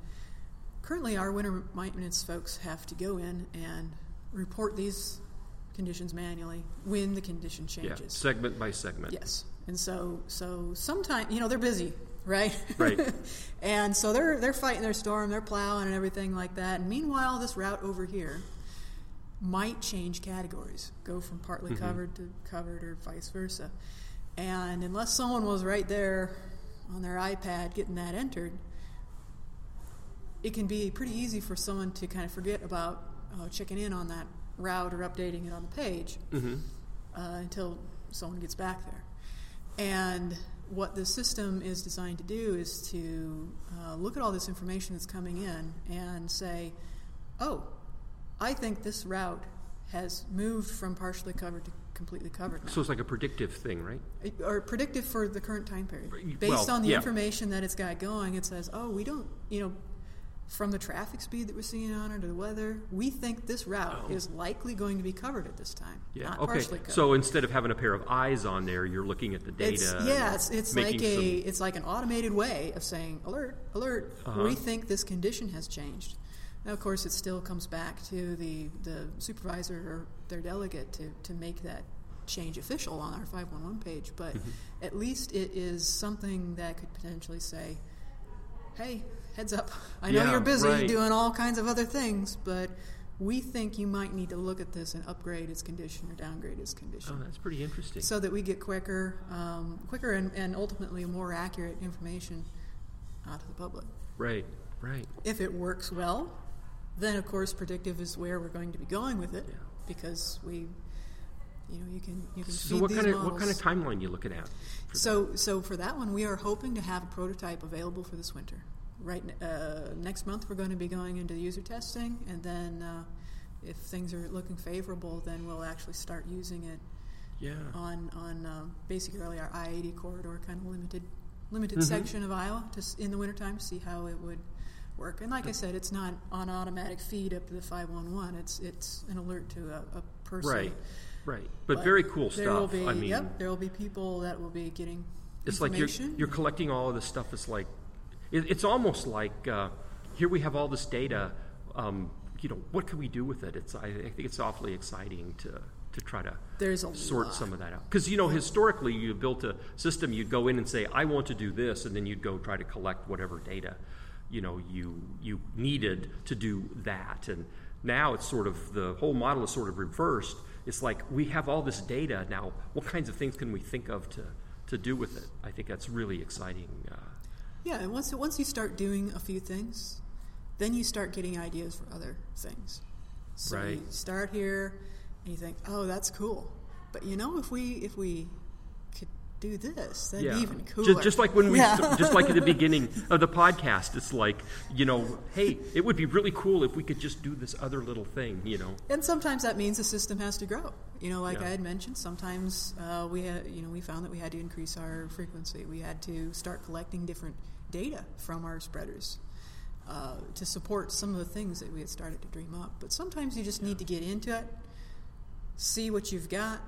currently, 0.83 1.17
our 1.17 1.31
winter 1.31 1.63
maintenance 1.75 2.23
folks 2.23 2.57
have 2.57 2.85
to 2.85 2.95
go 2.95 3.17
in 3.17 3.45
and 3.53 3.91
report 4.31 4.77
these 4.77 5.19
conditions 5.75 6.13
manually 6.13 6.63
when 6.85 7.13
the 7.13 7.21
condition 7.21 7.67
changes. 7.67 7.99
yeah, 7.99 8.07
segment 8.07 8.57
by 8.57 8.71
segment. 8.71 9.13
Yes, 9.13 9.45
and 9.67 9.77
so 9.77 10.21
so 10.27 10.71
sometimes 10.73 11.33
you 11.33 11.39
know 11.39 11.47
they're 11.47 11.57
busy, 11.57 11.93
right? 12.25 12.55
Right. 12.77 12.99
and 13.61 13.95
so 13.95 14.13
they're 14.13 14.39
they're 14.39 14.53
fighting 14.53 14.81
their 14.81 14.93
storm, 14.93 15.29
they're 15.31 15.41
plowing 15.41 15.87
and 15.87 15.95
everything 15.95 16.35
like 16.35 16.55
that. 16.55 16.79
And 16.79 16.89
meanwhile, 16.89 17.39
this 17.39 17.57
route 17.57 17.81
over 17.81 18.05
here 18.05 18.41
might 19.41 19.81
change 19.81 20.21
categories, 20.21 20.91
go 21.03 21.21
from 21.21 21.39
partly 21.39 21.71
Mm-hmm. 21.71 21.83
covered 21.85 22.15
to 22.15 22.29
covered, 22.49 22.83
or 22.83 22.97
vice 23.05 23.29
versa. 23.29 23.69
And 24.37 24.83
unless 24.83 25.15
someone 25.15 25.45
was 25.45 25.63
right 25.63 25.87
there 25.87 26.35
on 26.93 27.01
their 27.01 27.15
iPad 27.17 27.73
getting 27.73 27.95
that 27.95 28.13
entered, 28.15 28.53
it 30.43 30.53
can 30.53 30.67
be 30.67 30.91
pretty 30.91 31.11
easy 31.17 31.39
for 31.39 31.55
someone 31.55 31.91
to 31.93 32.07
kind 32.07 32.25
of 32.25 32.31
forget 32.31 32.61
about 32.63 33.03
uh, 33.33 33.49
checking 33.49 33.77
in 33.79 33.93
on 33.93 34.07
that 34.09 34.25
route 34.57 34.93
or 34.93 34.99
updating 34.99 35.47
it 35.47 35.53
on 35.53 35.63
the 35.69 35.75
page 35.75 36.17
Mm-hmm. 36.31 36.55
uh, 37.15 37.37
until 37.39 37.77
someone 38.11 38.39
gets 38.39 38.55
back 38.55 38.79
there. 38.85 39.03
And 39.79 40.35
what 40.69 40.95
the 40.95 41.05
system 41.05 41.61
is 41.61 41.81
designed 41.81 42.17
to 42.19 42.23
do 42.23 42.55
is 42.55 42.87
to 42.91 43.51
uh, 43.79 43.95
look 43.95 44.17
at 44.17 44.23
all 44.23 44.31
this 44.31 44.47
information 44.47 44.95
that's 44.95 45.05
coming 45.05 45.43
in 45.43 45.73
and 45.95 46.29
say, 46.29 46.73
oh, 47.39 47.63
I 48.39 48.53
think 48.53 48.83
this 48.83 49.05
route 49.05 49.43
has 49.91 50.25
moved 50.31 50.69
from 50.69 50.95
partially 50.95 51.33
covered 51.33 51.65
to 51.65 51.71
completely 51.93 52.29
covered 52.29 52.63
now. 52.63 52.71
So 52.71 52.79
it's 52.79 52.89
like 52.89 52.99
a 52.99 53.03
predictive 53.03 53.51
thing, 53.51 53.81
right? 53.81 53.99
or 54.43 54.61
predictive 54.61 55.03
for 55.03 55.27
the 55.27 55.41
current 55.41 55.65
time 55.65 55.87
period. 55.87 56.39
Based 56.39 56.51
well, 56.51 56.71
on 56.71 56.83
the 56.83 56.89
yeah. 56.89 56.97
information 56.97 57.49
that 57.49 57.63
it's 57.63 57.73
got 57.73 57.97
going, 57.97 58.35
it 58.35 58.45
says, 58.45 58.69
oh, 58.71 58.89
we 58.89 59.03
don't, 59.03 59.25
you 59.49 59.61
know, 59.61 59.73
from 60.47 60.71
the 60.71 60.77
traffic 60.77 61.19
speed 61.19 61.47
that 61.47 61.55
we're 61.55 61.61
seeing 61.61 61.93
on 61.93 62.11
it 62.11 62.21
to 62.21 62.27
the 62.27 62.35
weather, 62.35 62.79
we 62.91 63.09
think 63.09 63.47
this 63.47 63.67
route 63.67 64.05
Oh. 64.07 64.13
is 64.13 64.29
likely 64.29 64.75
going 64.75 64.97
to 64.97 65.03
be 65.03 65.11
covered 65.11 65.45
at 65.47 65.57
this 65.57 65.73
time. 65.73 65.99
Yeah. 66.13 66.29
Not 66.29 66.39
okay. 66.39 66.53
partially 66.53 66.77
covered. 66.79 66.93
So 66.93 67.13
instead 67.13 67.43
of 67.43 67.51
having 67.51 67.71
a 67.71 67.75
pair 67.75 67.93
of 67.93 68.03
eyes 68.07 68.45
on 68.45 68.65
there, 68.65 68.85
you're 68.85 69.05
looking 69.05 69.33
at 69.33 69.43
the 69.43 69.51
data. 69.51 69.73
It's, 69.73 69.91
and 69.91 70.07
yeah, 70.07 70.35
it's, 70.35 70.49
it's 70.51 70.75
like 70.75 71.01
a 71.01 71.15
some- 71.15 71.49
it's 71.49 71.59
like 71.59 71.75
an 71.75 71.83
automated 71.83 72.31
way 72.31 72.71
of 72.75 72.83
saying 72.83 73.21
alert, 73.25 73.57
alert. 73.73 74.13
Uh-huh. 74.25 74.43
We 74.43 74.55
think 74.55 74.87
this 74.87 75.03
condition 75.03 75.49
has 75.49 75.67
changed. 75.67 76.15
Now, 76.67 76.73
of 76.73 76.79
course, 76.81 77.05
it 77.05 77.13
still 77.13 77.39
comes 77.41 77.65
back 77.65 78.03
to 78.09 78.35
the 78.35 78.67
the 78.83 79.07
supervisor 79.19 79.75
or 79.75 80.07
their 80.27 80.41
delegate 80.41 80.91
to 80.93 81.09
to 81.23 81.33
make 81.33 81.63
that 81.63 81.83
change 82.27 82.57
official 82.57 82.99
on 82.99 83.13
our 83.13 83.25
511 83.25 83.79
page. 83.79 84.11
But 84.15 84.35
Mm-hmm. 84.35 84.49
at 84.83 84.95
least 84.95 85.31
it 85.33 85.51
is 85.55 85.87
something 85.87 86.55
that 86.55 86.77
could 86.77 86.93
potentially 86.93 87.39
say, 87.39 87.77
"Hey, 88.75 89.01
heads 89.37 89.53
up! 89.53 89.71
I 90.01 90.11
know 90.11 90.23
Yeah, 90.23 90.31
you're 90.31 90.39
busy 90.41 90.67
right. 90.67 90.87
doing 90.87 91.11
all 91.13 91.31
kinds 91.31 91.57
of 91.57 91.67
other 91.67 91.85
things, 91.85 92.37
but." 92.43 92.69
We 93.19 93.39
think 93.39 93.79
you 93.79 93.87
might 93.87 94.13
need 94.13 94.29
to 94.29 94.35
look 94.35 94.61
at 94.61 94.73
this 94.73 94.93
and 94.93 95.03
upgrade 95.07 95.49
its 95.49 95.63
condition 95.63 96.07
or 96.11 96.13
downgrade 96.13 96.59
its 96.59 96.75
condition 96.75 97.15
Oh, 97.19 97.23
that's 97.23 97.39
pretty 97.39 97.63
interesting. 97.63 98.03
so 98.03 98.19
that 98.19 98.31
we 98.31 98.43
get 98.43 98.59
quicker, 98.59 99.15
um, 99.31 99.79
quicker 99.87 100.11
and, 100.11 100.31
and 100.35 100.55
ultimately 100.55 101.03
more 101.03 101.33
accurate 101.33 101.77
information 101.81 102.45
out 103.27 103.39
to 103.39 103.47
the 103.47 103.55
public. 103.55 103.85
right. 104.19 104.45
Right. 104.81 105.07
If 105.23 105.41
it 105.41 105.51
works 105.51 105.91
well, 105.91 106.29
then 106.99 107.15
of 107.15 107.25
course 107.25 107.53
predictive 107.53 107.99
is 108.01 108.17
where 108.17 108.39
we're 108.39 108.47
going 108.49 108.71
to 108.71 108.77
be 108.77 108.85
going 108.85 109.17
with 109.19 109.33
it 109.35 109.45
Yeah. 109.47 109.55
because 109.87 110.39
we, 110.43 110.67
you 111.69 111.79
know, 111.79 111.85
you 111.91 111.99
can 111.99 112.23
you 112.35 112.43
can 112.43 112.53
see 112.53 112.69
So 112.69 112.77
what 112.77 112.91
kind 112.91 113.07
of 113.07 113.15
models. 113.15 113.31
what 113.31 113.39
kind 113.39 113.51
of 113.51 113.57
timeline 113.57 114.01
you 114.01 114.09
looking 114.09 114.33
at? 114.33 114.49
So, 114.93 115.35
so 115.35 115.61
for 115.61 115.75
that 115.77 115.97
one, 115.97 116.13
we 116.13 116.25
are 116.25 116.35
hoping 116.37 116.75
to 116.75 116.81
have 116.81 117.03
a 117.03 117.07
prototype 117.07 117.61
available 117.63 118.03
for 118.03 118.15
this 118.15 118.33
winter. 118.33 118.63
Right, 118.99 119.23
uh, 119.43 119.93
next 119.95 120.25
month 120.25 120.49
we're 120.49 120.55
going 120.55 120.71
to 120.71 120.75
be 120.75 120.87
going 120.87 121.17
into 121.17 121.35
user 121.35 121.61
testing, 121.61 122.17
and 122.27 122.41
then 122.41 122.81
uh, 122.81 123.03
if 123.63 123.75
things 123.75 124.11
are 124.11 124.27
looking 124.29 124.55
favorable, 124.55 125.21
then 125.23 125.45
we'll 125.45 125.63
actually 125.63 125.93
start 125.93 126.25
using 126.27 126.63
it? 126.63 126.79
Yeah. 127.39 127.53
on 127.75 128.09
on 128.15 128.45
uh, 128.47 128.63
basically 128.87 129.37
our 129.37 129.51
I 129.53 129.69
eighty 129.69 129.91
corridor, 129.91 130.41
kind 130.47 130.59
of 130.59 130.65
limited 130.65 131.03
limited 131.51 131.77
Mhm. 131.77 131.83
section 131.83 132.23
of 132.23 132.31
Iowa, 132.31 132.63
to 132.71 132.81
in 132.97 133.11
the 133.11 133.17
wintertime 133.19 133.57
to 133.57 133.63
see 133.63 133.77
how 133.77 134.07
it 134.07 134.19
would 134.19 134.39
work. 134.97 135.21
And 135.21 135.31
like 135.31 135.47
I 135.47 135.51
said, 135.51 135.75
it's 135.75 135.91
not 135.91 136.13
on 136.31 136.49
automatic 136.49 136.99
feed 136.99 137.33
up 137.33 137.47
to 137.47 137.53
the 137.53 137.61
five 137.61 137.89
one 137.89 138.13
one. 138.13 138.35
It's 138.35 138.59
it's 138.59 139.05
an 139.09 139.17
alert 139.17 139.49
to 139.49 139.71
a, 139.71 139.97
a 139.97 140.03
person. 140.23 140.49
Right. 140.49 140.73
Right, 141.25 141.49
but, 141.65 141.83
very 141.83 142.03
cool 142.03 142.29
there 142.29 142.53
Will 142.53 142.69
stuff. 142.69 142.71
be, 142.71 142.87
I 142.87 142.93
mean, 142.93 143.09
yep, 143.09 143.37
there 143.37 143.49
will 143.49 143.57
be 143.57 143.67
people 143.67 144.21
that 144.21 144.39
will 144.39 144.49
be 144.49 144.69
getting 144.69 145.03
it's 145.45 145.61
like 145.61 145.77
you're, 145.77 145.89
you're 146.17 146.27
collecting 146.27 146.71
all 146.71 146.89
of 146.89 146.95
this 146.95 147.05
stuff. 147.05 147.33
It's 147.33 147.47
like 147.47 147.67
it, 148.31 148.49
it's 148.49 148.63
almost 148.63 149.07
like 149.07 149.47
uh, 149.47 149.69
here 150.15 150.29
we 150.29 150.41
have 150.41 150.55
all 150.55 150.67
this 150.67 150.85
data. 150.85 151.31
Um, 151.75 152.11
you 152.39 152.49
know, 152.49 152.61
what 152.71 152.87
can 152.87 152.99
we 152.99 153.07
do 153.07 153.25
with 153.25 153.43
it? 153.43 153.55
It's 153.55 153.75
I, 153.75 153.87
I 153.87 153.93
think 153.93 154.19
it's 154.19 154.39
awfully 154.39 154.73
exciting 154.73 155.35
to 155.39 155.61
to 155.93 156.01
try 156.01 156.21
to 156.21 156.33
There's 156.59 156.83
a 156.83 156.93
sort 156.95 157.27
lot. 157.27 157.35
some 157.35 157.53
of 157.53 157.59
that 157.59 157.73
out. 157.73 157.89
Because 157.89 158.09
you 158.09 158.17
know, 158.17 158.27
historically, 158.27 158.93
you 158.93 159.13
built 159.13 159.43
a 159.43 159.55
system. 159.75 160.13
You'd 160.13 160.29
go 160.29 160.47
in 160.47 160.57
and 160.57 160.67
say, 160.67 160.85
"I 160.93 161.05
want 161.05 161.27
to 161.27 161.33
do 161.33 161.51
this," 161.51 161.85
and 161.85 161.95
then 161.95 162.05
you'd 162.05 162.21
go 162.21 162.37
try 162.37 162.57
to 162.57 162.63
collect 162.63 163.07
whatever 163.09 163.39
data 163.39 163.75
you 164.29 164.41
know 164.41 164.61
you 164.69 165.01
you 165.21 165.39
needed 165.55 166.09
to 166.25 166.35
do 166.35 166.69
that. 166.83 167.27
And 167.27 167.45
now 167.83 168.13
it's 168.13 168.25
sort 168.27 168.47
of 168.47 168.73
the 168.73 168.93
whole 168.99 169.13
model 169.13 169.43
is 169.43 169.51
sort 169.51 169.69
of 169.69 169.77
reversed. 169.77 170.37
It's 170.65 170.81
like 170.83 171.01
we 171.11 171.25
have 171.25 171.47
all 171.47 171.61
this 171.61 171.79
data 171.81 172.25
now. 172.29 172.51
What 172.73 172.85
kinds 172.85 173.09
of 173.09 173.15
things 173.15 173.35
can 173.37 173.51
we 173.51 173.59
think 173.59 173.89
of 173.89 174.09
to 174.11 174.23
to 174.67 174.77
do 174.77 174.95
with 174.95 175.15
it? 175.17 175.27
I 175.43 175.51
think 175.51 175.67
that's 175.67 175.89
really 175.89 176.21
exciting. 176.21 176.69
Uh, 176.91 176.95
Yeah, 177.63 177.79
and 177.79 177.91
once 177.91 178.13
once 178.13 178.37
you 178.39 178.45
start 178.45 178.77
doing 178.77 179.11
a 179.13 179.19
few 179.19 179.39
things, 179.39 180.01
then 180.57 180.73
you 180.73 180.83
start 180.83 181.13
getting 181.13 181.37
ideas 181.39 181.75
for 181.75 181.93
other 181.95 182.17
things. 182.35 182.81
So 183.35 183.55
Right. 183.57 183.79
you 183.79 183.85
start 183.91 184.31
here, 184.33 184.73
and 185.23 185.31
you 185.31 185.37
think, 185.37 185.57
"Oh, 185.67 185.85
that's 185.85 186.09
cool," 186.09 186.51
but 186.91 187.03
you 187.05 187.15
know, 187.15 187.37
if 187.37 187.51
we 187.51 187.73
if 187.85 187.95
we 187.97 188.27
do 189.39 189.57
this, 189.57 190.09
that'd 190.09 190.31
be 190.33 190.39
even 190.41 190.61
cooler. 190.65 190.87
Just, 190.93 191.03
just 191.03 191.19
like 191.19 191.35
when 191.35 191.51
we, 191.51 191.59
Yeah. 191.59 191.75
st- 191.77 191.97
just 191.99 192.13
like 192.13 192.29
at 192.29 192.35
the 192.35 192.41
beginning 192.53 192.87
of 193.09 193.19
the 193.19 193.27
podcast, 193.27 193.95
it's 193.95 194.11
like 194.13 194.37
you 194.73 194.85
know, 194.85 195.19
hey, 195.35 195.57
it 195.73 195.85
would 195.85 195.95
be 195.95 196.05
really 196.05 196.31
cool 196.31 196.63
if 196.63 196.75
we 196.75 196.83
could 196.83 196.99
just 196.99 197.21
do 197.21 197.35
this 197.35 197.55
other 197.61 197.81
little 197.83 198.05
thing, 198.05 198.41
you 198.43 198.57
know. 198.57 198.75
And 198.89 199.03
sometimes 199.03 199.43
that 199.43 199.57
means 199.57 199.77
the 199.77 199.83
system 199.83 200.19
has 200.19 200.37
to 200.39 200.45
grow. 200.45 200.73
You 200.99 201.11
know, 201.11 201.21
like 201.21 201.39
Yeah. 201.39 201.45
I 201.45 201.49
had 201.49 201.59
mentioned, 201.61 201.97
sometimes 201.97 202.73
uh, 202.81 203.07
we 203.11 203.21
had, 203.23 203.45
you 203.47 203.61
know, 203.61 203.69
we 203.69 203.81
found 203.81 204.03
that 204.05 204.11
we 204.11 204.17
had 204.17 204.31
to 204.31 204.39
increase 204.39 204.77
our 204.77 205.07
frequency. 205.09 205.65
We 205.65 205.79
had 205.81 206.01
to 206.03 206.33
start 206.33 206.63
collecting 206.65 207.05
different 207.05 207.35
data 207.69 208.03
from 208.17 208.43
our 208.45 208.59
spreaders 208.59 209.19
uh, 209.87 210.15
to 210.33 210.45
support 210.45 210.91
some 210.91 211.11
of 211.11 211.17
the 211.19 211.25
things 211.25 211.59
that 211.59 211.71
we 211.71 211.81
had 211.81 211.89
started 211.89 212.21
to 212.23 212.27
dream 212.29 212.55
up. 212.59 212.71
But 212.79 212.91
sometimes 212.91 213.37
you 213.37 213.43
just 213.43 213.61
need 213.61 213.77
to 213.77 213.85
get 213.85 214.01
into 214.01 214.35
it, 214.35 214.45
see 215.57 215.91
what 215.91 216.11
you've 216.11 216.29
got, 216.29 216.59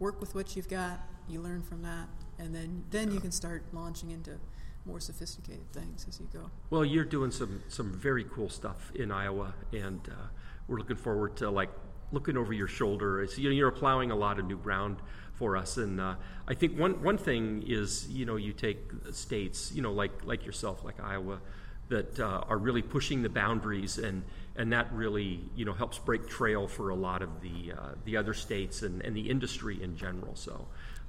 work 0.00 0.20
with 0.20 0.34
what 0.34 0.56
you've 0.56 0.68
got. 0.68 0.98
You 1.28 1.40
learn 1.40 1.62
from 1.62 1.82
that, 1.82 2.08
and 2.38 2.54
then 2.54 2.84
then 2.90 3.12
you 3.12 3.20
can 3.20 3.32
start 3.32 3.64
launching 3.72 4.10
into 4.10 4.38
more 4.84 5.00
sophisticated 5.00 5.70
things 5.72 6.06
as 6.08 6.20
you 6.20 6.28
go. 6.32 6.50
Well, 6.70 6.84
you're 6.84 7.04
doing 7.04 7.30
some 7.30 7.62
some 7.68 7.92
very 7.92 8.24
cool 8.24 8.48
stuff 8.48 8.92
in 8.94 9.10
Iowa, 9.10 9.54
and 9.72 10.00
uh, 10.08 10.26
we're 10.68 10.78
looking 10.78 10.96
forward 10.96 11.36
to 11.38 11.50
like 11.50 11.70
looking 12.12 12.36
over 12.36 12.52
your 12.52 12.68
shoulder. 12.68 13.22
It's, 13.22 13.36
you 13.36 13.48
know, 13.48 13.54
you're 13.54 13.70
plowing 13.72 14.12
a 14.12 14.16
lot 14.16 14.38
of 14.38 14.46
new 14.46 14.56
ground 14.56 14.98
for 15.34 15.56
us, 15.56 15.76
and 15.76 16.00
uh, 16.00 16.14
I 16.46 16.54
think 16.54 16.78
one 16.78 17.02
one 17.02 17.18
thing 17.18 17.64
is 17.66 18.08
you 18.08 18.24
know 18.24 18.36
you 18.36 18.52
take 18.52 18.78
states 19.10 19.72
you 19.72 19.82
know 19.82 19.92
like 19.92 20.24
like 20.24 20.46
yourself 20.46 20.84
like 20.84 21.00
Iowa 21.00 21.40
that 21.88 22.18
uh, 22.18 22.44
are 22.48 22.58
really 22.58 22.82
pushing 22.82 23.22
the 23.22 23.28
boundaries 23.28 23.98
and 23.98 24.24
and 24.56 24.72
that 24.72 24.92
really 24.92 25.40
you 25.54 25.64
know 25.64 25.72
helps 25.72 25.98
break 25.98 26.28
trail 26.28 26.66
for 26.66 26.88
a 26.88 26.94
lot 26.94 27.22
of 27.22 27.42
the 27.42 27.72
uh, 27.72 27.94
the 28.04 28.16
other 28.16 28.34
states 28.34 28.82
and, 28.82 29.02
and 29.02 29.16
the 29.16 29.28
industry 29.28 29.82
in 29.82 29.96
general. 29.96 30.36
So. 30.36 30.66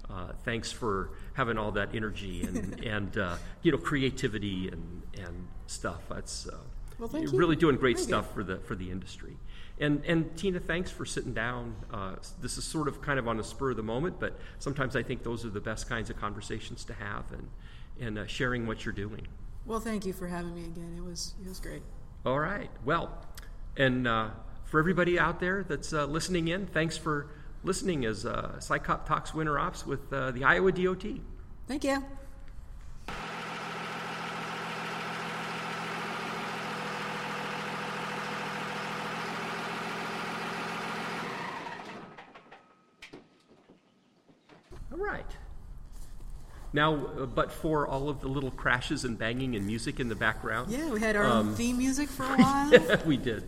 Uh, 0.10 0.32
thanks 0.46 0.72
for 0.72 1.12
having 1.34 1.58
all 1.58 1.72
that 1.72 1.94
energy 1.94 2.44
and, 2.44 2.80
and 2.86 3.18
uh, 3.18 3.36
you 3.62 3.72
know 3.72 3.78
creativity 3.78 4.70
and, 4.70 5.02
and 5.20 5.48
stuff. 5.68 6.02
That's 6.10 6.48
uh, 6.48 6.58
Well, 6.98 7.10
thank 7.10 7.24
you're 7.26 7.34
you. 7.34 7.40
really 7.40 7.56
doing 7.56 7.76
great 7.76 7.98
Very 7.98 8.08
stuff 8.08 8.34
for 8.34 8.44
the 8.44 8.58
for 8.60 8.76
the 8.76 8.90
industry. 8.90 9.38
And 9.80 10.04
and 10.06 10.36
Tina, 10.38 10.60
thanks 10.60 10.90
for 10.90 11.06
sitting 11.06 11.34
down. 11.34 11.76
Uh, 11.94 12.16
this 12.42 12.58
is 12.58 12.64
sort 12.64 12.88
of 12.88 13.02
kind 13.02 13.20
of 13.20 13.28
on 13.28 13.38
the 13.38 13.44
spur 13.44 13.72
of 13.72 13.78
the 13.78 13.84
moment, 13.84 14.20
but 14.20 14.40
sometimes 14.60 14.96
I 14.96 15.04
think 15.04 15.24
those 15.24 15.46
are 15.46 15.50
the 15.50 15.62
best 15.62 15.88
kinds 15.90 16.10
of 16.10 16.18
conversations 16.18 16.84
to 16.86 16.94
have 16.94 17.26
and 17.32 17.50
and 18.00 18.18
uh, 18.20 18.28
sharing 18.28 18.66
what 18.66 18.86
you're 18.86 18.94
doing. 18.94 19.28
Well, 19.66 19.80
thank 19.80 20.06
you 20.06 20.14
for 20.14 20.28
having 20.28 20.56
me 20.56 20.66
again. 20.66 20.96
It 20.98 21.04
was 21.04 21.34
it 21.44 21.50
was 21.50 21.60
great. 21.60 21.82
All 22.26 22.40
right. 22.40 22.70
Well, 22.86 23.12
and 23.76 24.08
uh, 24.08 24.30
for 24.66 24.80
everybody 24.80 25.20
out 25.20 25.40
there 25.40 25.64
that's 25.68 25.94
uh, 25.94 26.06
listening 26.06 26.48
in, 26.48 26.66
thanks 26.68 26.98
for 26.98 27.28
listening 27.68 28.06
as 28.06 28.26
uh, 28.26 28.56
SICOP 28.60 29.06
Talks 29.06 29.34
Winter 29.34 29.60
Ops 29.60 29.86
with 29.86 30.12
uh, 30.12 30.32
the 30.32 30.44
Iowa 30.46 30.72
DOT. 30.72 31.04
Thank 31.68 31.84
you. 31.84 32.04
All 44.92 44.98
right. 44.98 45.26
Now, 46.74 46.96
uh, 46.96 47.26
but 47.26 47.52
for 47.52 47.88
all 47.88 48.10
of 48.10 48.22
the 48.22 48.28
little 48.28 48.52
crashes 48.52 49.04
and 49.04 49.18
banging 49.18 49.56
and 49.56 49.66
music 49.66 50.00
in 50.00 50.10
the 50.10 50.16
background, 50.16 50.72
Yeah, 50.72 50.90
we 50.90 51.00
had 51.00 51.16
our 51.16 51.26
Um, 51.26 51.50
own 51.50 51.56
theme 51.56 51.78
music 51.78 52.10
for 52.10 52.24
a 52.24 52.38
while. 52.38 52.98
we 53.06 53.18
did. 53.18 53.48